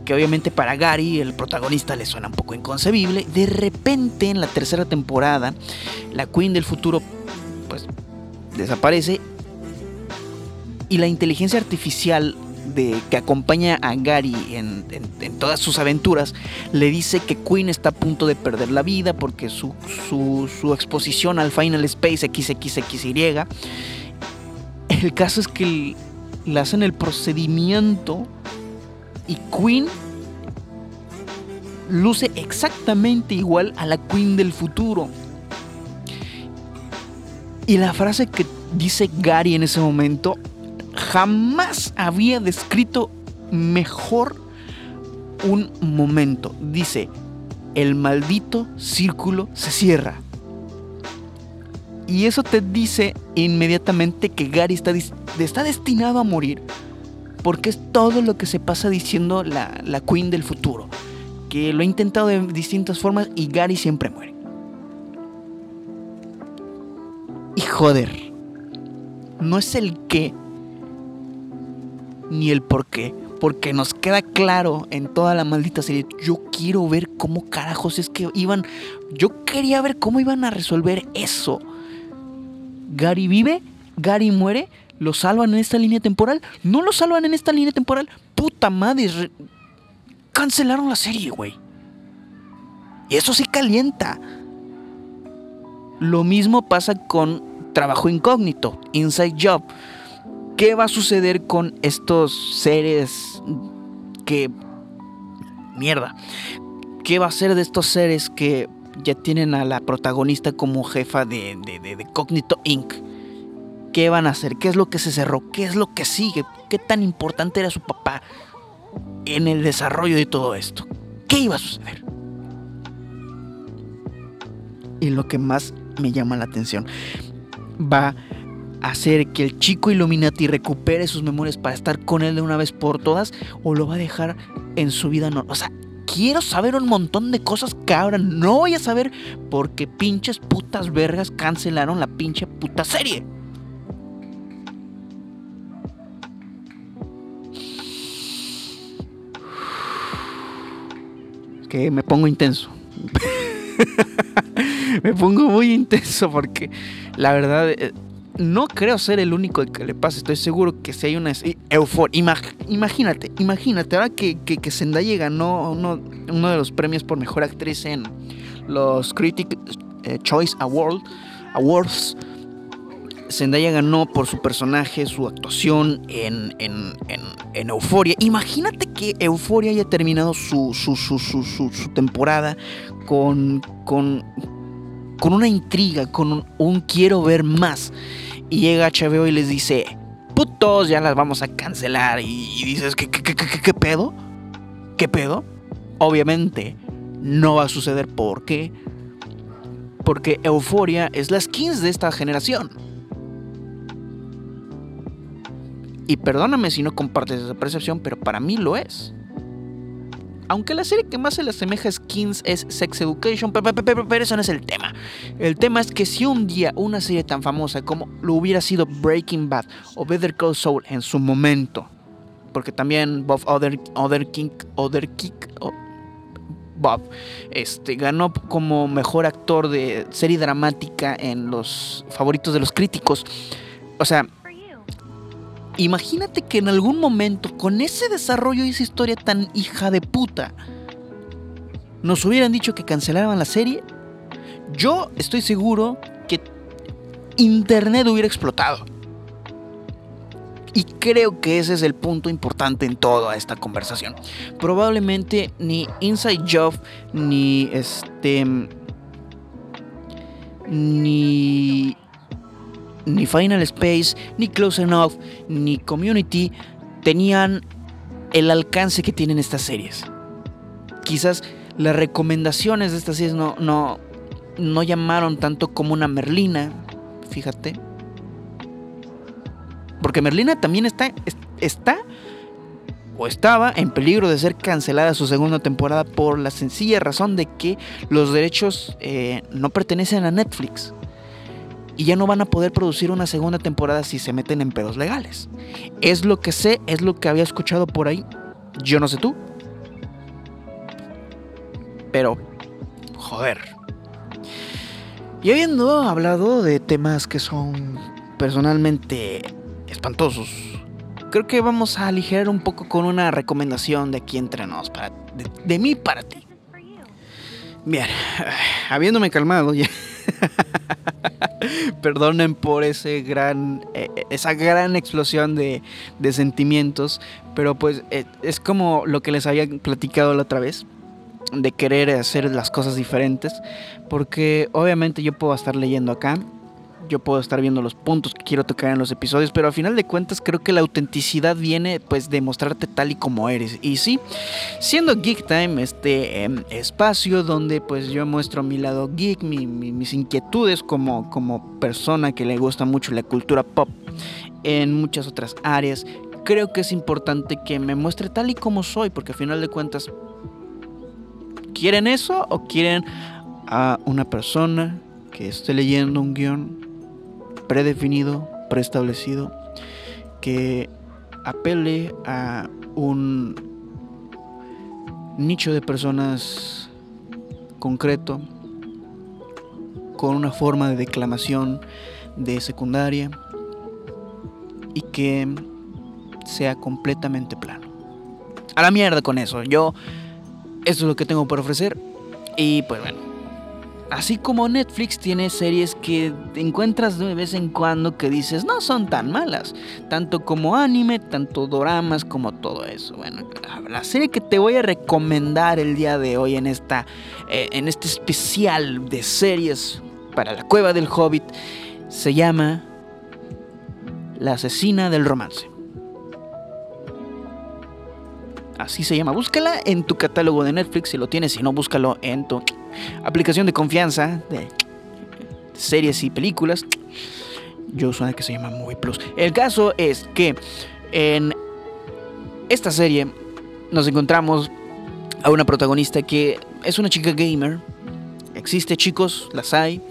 [0.05, 3.27] que obviamente para Gary, el protagonista, le suena un poco inconcebible.
[3.33, 5.53] De repente, en la tercera temporada,
[6.13, 7.01] la Queen del futuro,
[7.67, 7.87] pues,
[8.55, 9.19] desaparece
[10.87, 12.37] y la inteligencia artificial
[12.73, 14.85] de, que acompaña a Gary en,
[15.39, 16.33] todas sus aventuras
[16.71, 19.75] le dice que Queen está a punto de perder la vida porque su,
[20.07, 23.43] su, su exposición al Final Space XXXY
[25.03, 25.95] el caso es que
[26.45, 28.25] le hacen el procedimiento
[29.27, 29.85] y Queen
[31.89, 35.09] luce exactamente igual a la Queen del futuro.
[37.65, 38.45] Y la frase que
[38.75, 40.37] dice Gary en ese momento
[40.95, 43.09] jamás había descrito
[43.51, 44.35] mejor
[45.43, 46.55] un momento.
[46.59, 47.09] Dice,
[47.75, 50.22] el maldito círculo se cierra.
[52.07, 54.91] Y eso te dice inmediatamente que Gary está,
[55.39, 56.61] está destinado a morir.
[57.41, 60.87] Porque es todo lo que se pasa diciendo la, la Queen del futuro.
[61.49, 64.33] Que lo ha intentado de distintas formas y Gary siempre muere.
[67.55, 68.09] Y joder,
[69.39, 70.33] no es el qué
[72.29, 73.13] ni el por qué.
[73.39, 76.05] Porque nos queda claro en toda la maldita serie.
[76.23, 78.65] Yo quiero ver cómo carajos es que iban.
[79.11, 81.59] Yo quería ver cómo iban a resolver eso.
[82.95, 83.61] Gary vive,
[83.97, 84.69] Gary muere,
[84.99, 89.31] lo salvan en esta línea temporal, no lo salvan en esta línea temporal, puta madre,
[90.31, 91.55] cancelaron la serie, güey.
[93.09, 94.19] Y eso sí calienta.
[95.99, 99.63] Lo mismo pasa con Trabajo Incógnito, Inside Job.
[100.57, 103.41] ¿Qué va a suceder con estos seres
[104.25, 104.49] que...
[105.75, 106.15] Mierda.
[107.03, 108.69] ¿Qué va a ser de estos seres que
[109.01, 112.93] ya tienen a la protagonista como jefa de, de, Cognito Inc.
[113.91, 114.57] ¿Qué van a hacer?
[114.57, 115.51] ¿Qué es lo que se cerró?
[115.51, 116.43] ¿Qué es lo que sigue?
[116.69, 118.23] ¿Qué tan importante era su papá
[119.25, 120.87] en el desarrollo de todo esto?
[121.27, 122.03] ¿Qué iba a suceder?
[124.99, 126.87] Y lo que más me llama la atención
[127.79, 128.15] va
[128.81, 132.57] a hacer que el chico Illuminati recupere sus memorias para estar con él de una
[132.57, 133.31] vez por todas
[133.63, 134.35] o lo va a dejar
[134.75, 135.51] en su vida normal.
[135.51, 135.71] O sea,
[136.05, 139.11] quiero saber un montón de cosas que ahora no voy a saber
[139.49, 143.23] porque pinches putas vergas cancelaron la pinche puta serie.
[151.69, 152.69] Que me pongo intenso.
[155.03, 156.69] me pongo muy intenso porque
[157.17, 157.93] la verdad eh,
[158.37, 160.17] no creo ser el único que le pase.
[160.17, 161.33] Estoy seguro que si hay una
[161.69, 162.35] euforia.
[162.67, 167.85] imagínate, imagínate, ahora que, que, Zendaya ganó uno, uno, de los premios por mejor actriz
[167.85, 168.03] en
[168.67, 169.57] los Critic
[170.03, 171.01] eh, Choice Award,
[171.53, 172.17] Awards.
[173.29, 176.93] Zendaya ganó por su personaje, su actuación en, en,
[177.55, 178.13] en, Euforia.
[178.19, 182.55] Imagínate que Euforia haya terminado su, su, su, su temporada
[183.07, 184.23] con, con,
[185.23, 187.93] con una intriga, con un quiero ver más.
[188.49, 189.85] Y llega HBO y les dice,
[190.35, 192.19] putos, ya las vamos a cancelar.
[192.19, 194.13] Y, dices, ¿qué, qué, qué, qué pedo?
[194.97, 195.45] ¿Qué pedo?
[195.97, 196.75] Obviamente
[197.21, 198.73] no va a suceder porque...
[200.03, 202.69] Porque Euforia es la skins de esta generación.
[206.05, 209.13] Y perdóname si no compartes esa percepción, pero para mí lo es.
[210.47, 214.35] Aunque la serie que más se le asemeja a Skins es Sex Education, pero, eso
[214.35, 214.93] no es el tema.
[215.39, 218.85] El tema es que si un día una serie tan famosa como lo hubiera sido
[218.85, 219.65] Breaking Bad
[219.95, 221.87] o Better Call Saul en su momento,
[222.51, 225.49] porque también Bob Other, Other King, Other Kick,
[226.75, 227.01] Bob,
[227.51, 233.25] este, ganó como mejor actor de serie dramática en los favoritos de los críticos.
[233.99, 234.27] O sea,
[235.77, 240.53] Imagínate que en algún momento, con ese desarrollo y esa historia tan hija de puta,
[242.03, 243.83] nos hubieran dicho que cancelaban la serie.
[244.73, 246.41] Yo estoy seguro que
[247.37, 248.85] Internet hubiera explotado.
[250.75, 254.15] Y creo que ese es el punto importante en toda esta conversación.
[254.59, 256.73] Probablemente ni Inside Job
[257.13, 258.45] ni este
[260.67, 261.95] ni
[263.05, 265.13] ni Final Space, ni Close Enough,
[265.47, 266.51] ni Community
[267.03, 267.61] tenían
[268.31, 270.05] el alcance que tienen estas series.
[271.03, 271.43] Quizás
[271.77, 273.99] las recomendaciones de estas series no, no,
[274.57, 276.71] no llamaron tanto como una Merlina,
[277.29, 277.79] fíjate.
[280.01, 281.13] Porque Merlina también está,
[281.59, 281.97] está
[283.17, 287.45] o estaba en peligro de ser cancelada su segunda temporada por la sencilla razón de
[287.45, 287.77] que
[288.09, 290.93] los derechos eh, no pertenecen a Netflix
[291.95, 294.97] y ya no van a poder producir una segunda temporada si se meten en pedos
[294.97, 295.49] legales.
[296.01, 298.25] Es lo que sé, es lo que había escuchado por ahí.
[298.83, 299.35] Yo no sé tú.
[302.11, 302.37] Pero,
[303.15, 303.59] joder.
[305.41, 307.99] Y habiendo hablado de temas que son
[308.37, 309.41] personalmente
[309.87, 310.49] espantosos,
[311.31, 315.09] creo que vamos a aligerar un poco con una recomendación de aquí entre nos, para,
[315.09, 316.47] de, de mí para ti.
[317.85, 318.07] Bien,
[318.89, 319.87] habiéndome calmado ya.
[322.03, 325.81] Perdonen por ese gran, eh, esa gran explosión de,
[326.19, 327.19] de sentimientos,
[327.55, 330.85] pero pues eh, es como lo que les había platicado la otra vez,
[331.51, 333.53] de querer hacer las cosas diferentes,
[334.09, 336.37] porque obviamente yo puedo estar leyendo acá
[337.09, 339.95] yo puedo estar viendo los puntos que quiero tocar en los episodios, pero al final
[339.95, 343.79] de cuentas creo que la autenticidad viene pues de mostrarte tal y como eres.
[343.81, 344.19] Y sí,
[344.79, 350.83] siendo Geek Time este em, espacio donde pues yo muestro mi lado geek, mis inquietudes
[350.83, 353.89] como, como persona que le gusta mucho la cultura pop
[354.63, 356.05] en muchas otras áreas,
[356.43, 359.67] creo que es importante que me muestre tal y como soy, porque al final de
[359.67, 360.09] cuentas,
[361.73, 363.03] ¿quieren eso o quieren
[363.67, 364.99] a una persona
[365.31, 366.92] que esté leyendo un guion
[367.73, 369.51] predefinido, preestablecido,
[370.41, 370.91] que
[371.43, 373.55] apele a un
[375.39, 376.91] nicho de personas
[377.79, 378.39] concreto,
[380.17, 381.81] con una forma de declamación
[382.37, 383.31] de secundaria
[384.93, 385.47] y que
[386.45, 387.87] sea completamente plano.
[388.75, 389.63] A la mierda con eso.
[389.63, 389.95] Yo,
[390.85, 391.97] eso es lo que tengo por ofrecer.
[392.55, 393.32] Y pues bueno,
[394.13, 399.07] Así como Netflix tiene series que encuentras de vez en cuando que dices no son
[399.07, 399.73] tan malas,
[400.07, 403.15] tanto como anime, tanto doramas como todo eso.
[403.15, 403.49] Bueno,
[403.89, 407.07] la serie que te voy a recomendar el día de hoy en esta
[407.49, 409.99] eh, en este especial de series
[410.35, 411.43] para la cueva del Hobbit
[412.07, 412.83] se llama
[414.37, 415.67] La asesina del romance.
[418.77, 419.31] Así se llama.
[419.31, 422.61] Búscala en tu catálogo de Netflix si lo tienes, si no búscalo en tu
[423.23, 424.67] aplicación de confianza de
[425.73, 426.85] series y películas.
[427.95, 429.19] Yo suena que se llama Movie Plus.
[429.37, 430.55] El caso es que
[431.11, 431.53] en
[432.69, 433.27] esta serie
[433.91, 434.71] nos encontramos
[435.43, 437.79] a una protagonista que es una chica gamer.
[438.55, 440.01] Existe chicos, las hay.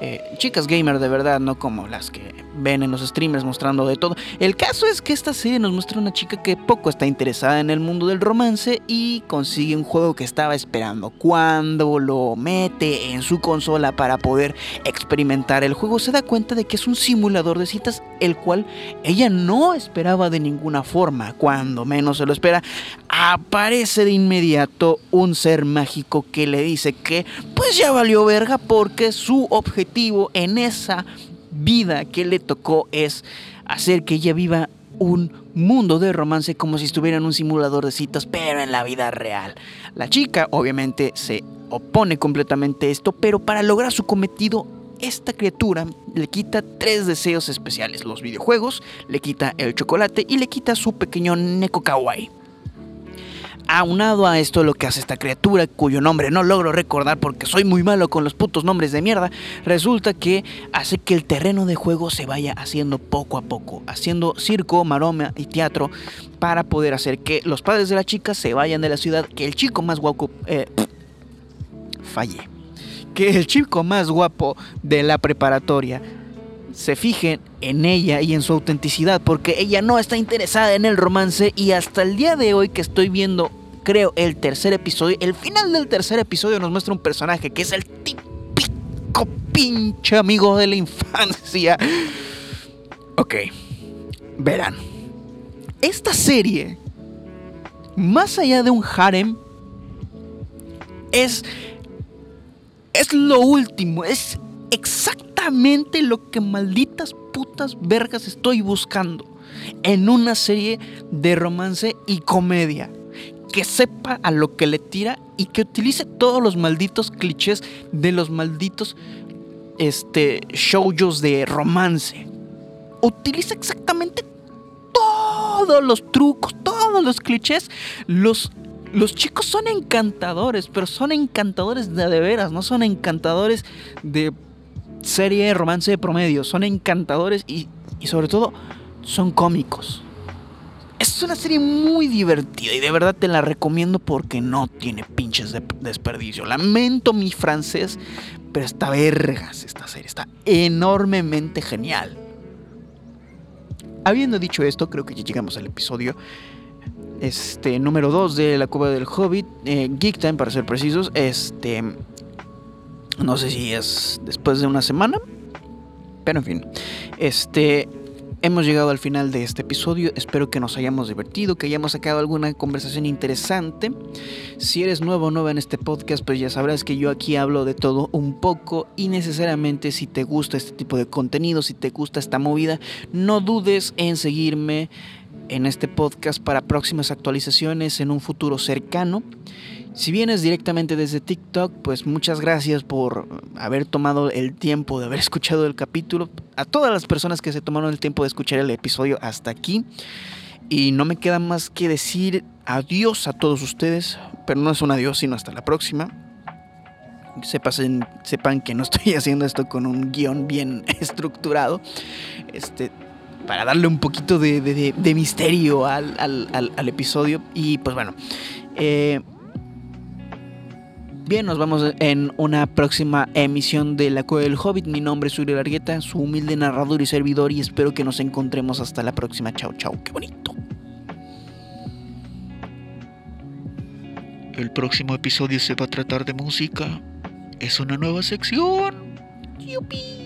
[0.00, 3.96] Eh, chicas gamer de verdad, no como las que ven en los streamers mostrando de
[3.96, 4.16] todo.
[4.38, 7.70] El caso es que esta serie nos muestra una chica que poco está interesada en
[7.70, 11.10] el mundo del romance y consigue un juego que estaba esperando.
[11.10, 16.64] Cuando lo mete en su consola para poder experimentar el juego, se da cuenta de
[16.64, 18.66] que es un simulador de citas, el cual
[19.04, 21.32] ella no esperaba de ninguna forma.
[21.34, 22.62] Cuando menos se lo espera,
[23.08, 29.12] aparece de inmediato un ser mágico que le dice que pues ya valió verga porque
[29.12, 31.04] su objetivo en esa
[31.50, 33.24] vida que le tocó es
[33.64, 37.92] hacer que ella viva un mundo de romance como si estuviera en un simulador de
[37.92, 39.54] citas, pero en la vida real.
[39.94, 44.66] La chica obviamente se opone completamente a esto, pero para lograr su cometido,
[45.00, 50.48] esta criatura le quita tres deseos especiales, los videojuegos, le quita el chocolate y le
[50.48, 52.39] quita su pequeño neko kawaii.
[53.72, 57.62] Aunado a esto lo que hace esta criatura, cuyo nombre no logro recordar porque soy
[57.62, 59.30] muy malo con los putos nombres de mierda,
[59.64, 64.34] resulta que hace que el terreno de juego se vaya haciendo poco a poco, haciendo
[64.36, 65.88] circo, maroma y teatro
[66.40, 69.44] para poder hacer que los padres de la chica se vayan de la ciudad, que
[69.44, 70.32] el chico más guapo...
[70.46, 70.66] Eh,
[72.02, 72.48] falle.
[73.14, 76.02] Que el chico más guapo de la preparatoria
[76.72, 80.96] se fijen en ella y en su autenticidad, porque ella no está interesada en el
[80.96, 83.52] romance y hasta el día de hoy que estoy viendo
[83.82, 87.72] creo, el tercer episodio, el final del tercer episodio nos muestra un personaje que es
[87.72, 91.78] el típico pinche amigo de la infancia.
[93.16, 93.34] Ok,
[94.38, 94.76] verán.
[95.80, 96.78] Esta serie,
[97.96, 99.36] más allá de un harem,
[101.12, 101.44] es,
[102.92, 104.38] es lo último, es
[104.70, 109.26] exactamente lo que malditas putas vergas estoy buscando
[109.82, 110.78] en una serie
[111.10, 112.90] de romance y comedia
[113.52, 118.12] que sepa a lo que le tira y que utilice todos los malditos clichés de
[118.12, 118.96] los malditos
[119.78, 120.40] este,
[121.22, 122.26] de romance.
[123.02, 124.24] Utiliza exactamente
[124.92, 127.70] todos los trucos, todos los clichés.
[128.06, 128.52] Los,
[128.92, 133.64] los chicos son encantadores, pero son encantadores de, de veras, no son encantadores
[134.02, 134.32] de
[135.02, 136.44] serie de romance de promedio.
[136.44, 138.52] Son encantadores y, y sobre todo
[139.02, 140.02] son cómicos.
[141.20, 145.52] Es una serie muy divertida y de verdad te la recomiendo porque no tiene pinches
[145.52, 146.46] de desperdicio.
[146.46, 147.98] Lamento mi francés,
[148.52, 152.16] pero está vergas esta serie, está enormemente genial.
[154.02, 156.16] Habiendo dicho esto, creo que ya llegamos al episodio
[157.20, 161.10] este, número 2 de La Cueva del Hobbit, eh, Geek Time para ser precisos.
[161.12, 161.84] Este,
[163.22, 165.18] no sé si es después de una semana,
[166.24, 166.66] pero en fin.
[167.18, 167.90] Este,
[168.42, 172.20] Hemos llegado al final de este episodio, espero que nos hayamos divertido, que hayamos sacado
[172.20, 173.92] alguna conversación interesante.
[174.56, 177.66] Si eres nuevo o nueva en este podcast, pues ya sabrás que yo aquí hablo
[177.66, 181.90] de todo un poco y necesariamente si te gusta este tipo de contenido, si te
[181.90, 182.80] gusta esta movida,
[183.12, 184.88] no dudes en seguirme
[185.50, 189.22] en este podcast para próximas actualizaciones en un futuro cercano.
[189.92, 193.26] Si vienes directamente desde TikTok, pues muchas gracias por
[193.56, 196.30] haber tomado el tiempo de haber escuchado el capítulo.
[196.56, 199.84] A todas las personas que se tomaron el tiempo de escuchar el episodio hasta aquí.
[200.68, 204.92] Y no me queda más que decir adiós a todos ustedes, pero no es un
[204.92, 206.08] adiós, sino hasta la próxima.
[207.42, 211.80] Sepan, sepan que no estoy haciendo esto con un guion bien estructurado.
[212.52, 212.92] Este,
[213.48, 217.42] para darle un poquito de, de, misterio al, episodio.
[217.54, 218.14] Y pues bueno.
[218.76, 219.20] Eh,
[221.30, 224.88] Bien, nos vamos en una próxima emisión de La Cueva del Hobbit.
[224.88, 228.80] Mi nombre es Uriel Argueta, su humilde narrador y servidor, y espero que nos encontremos
[228.80, 229.52] hasta la próxima.
[229.52, 230.52] Chao, chao, qué bonito.
[234.54, 237.00] El próximo episodio se va a tratar de música.
[237.60, 239.14] Es una nueva sección.
[239.56, 240.19] ¡Yupi!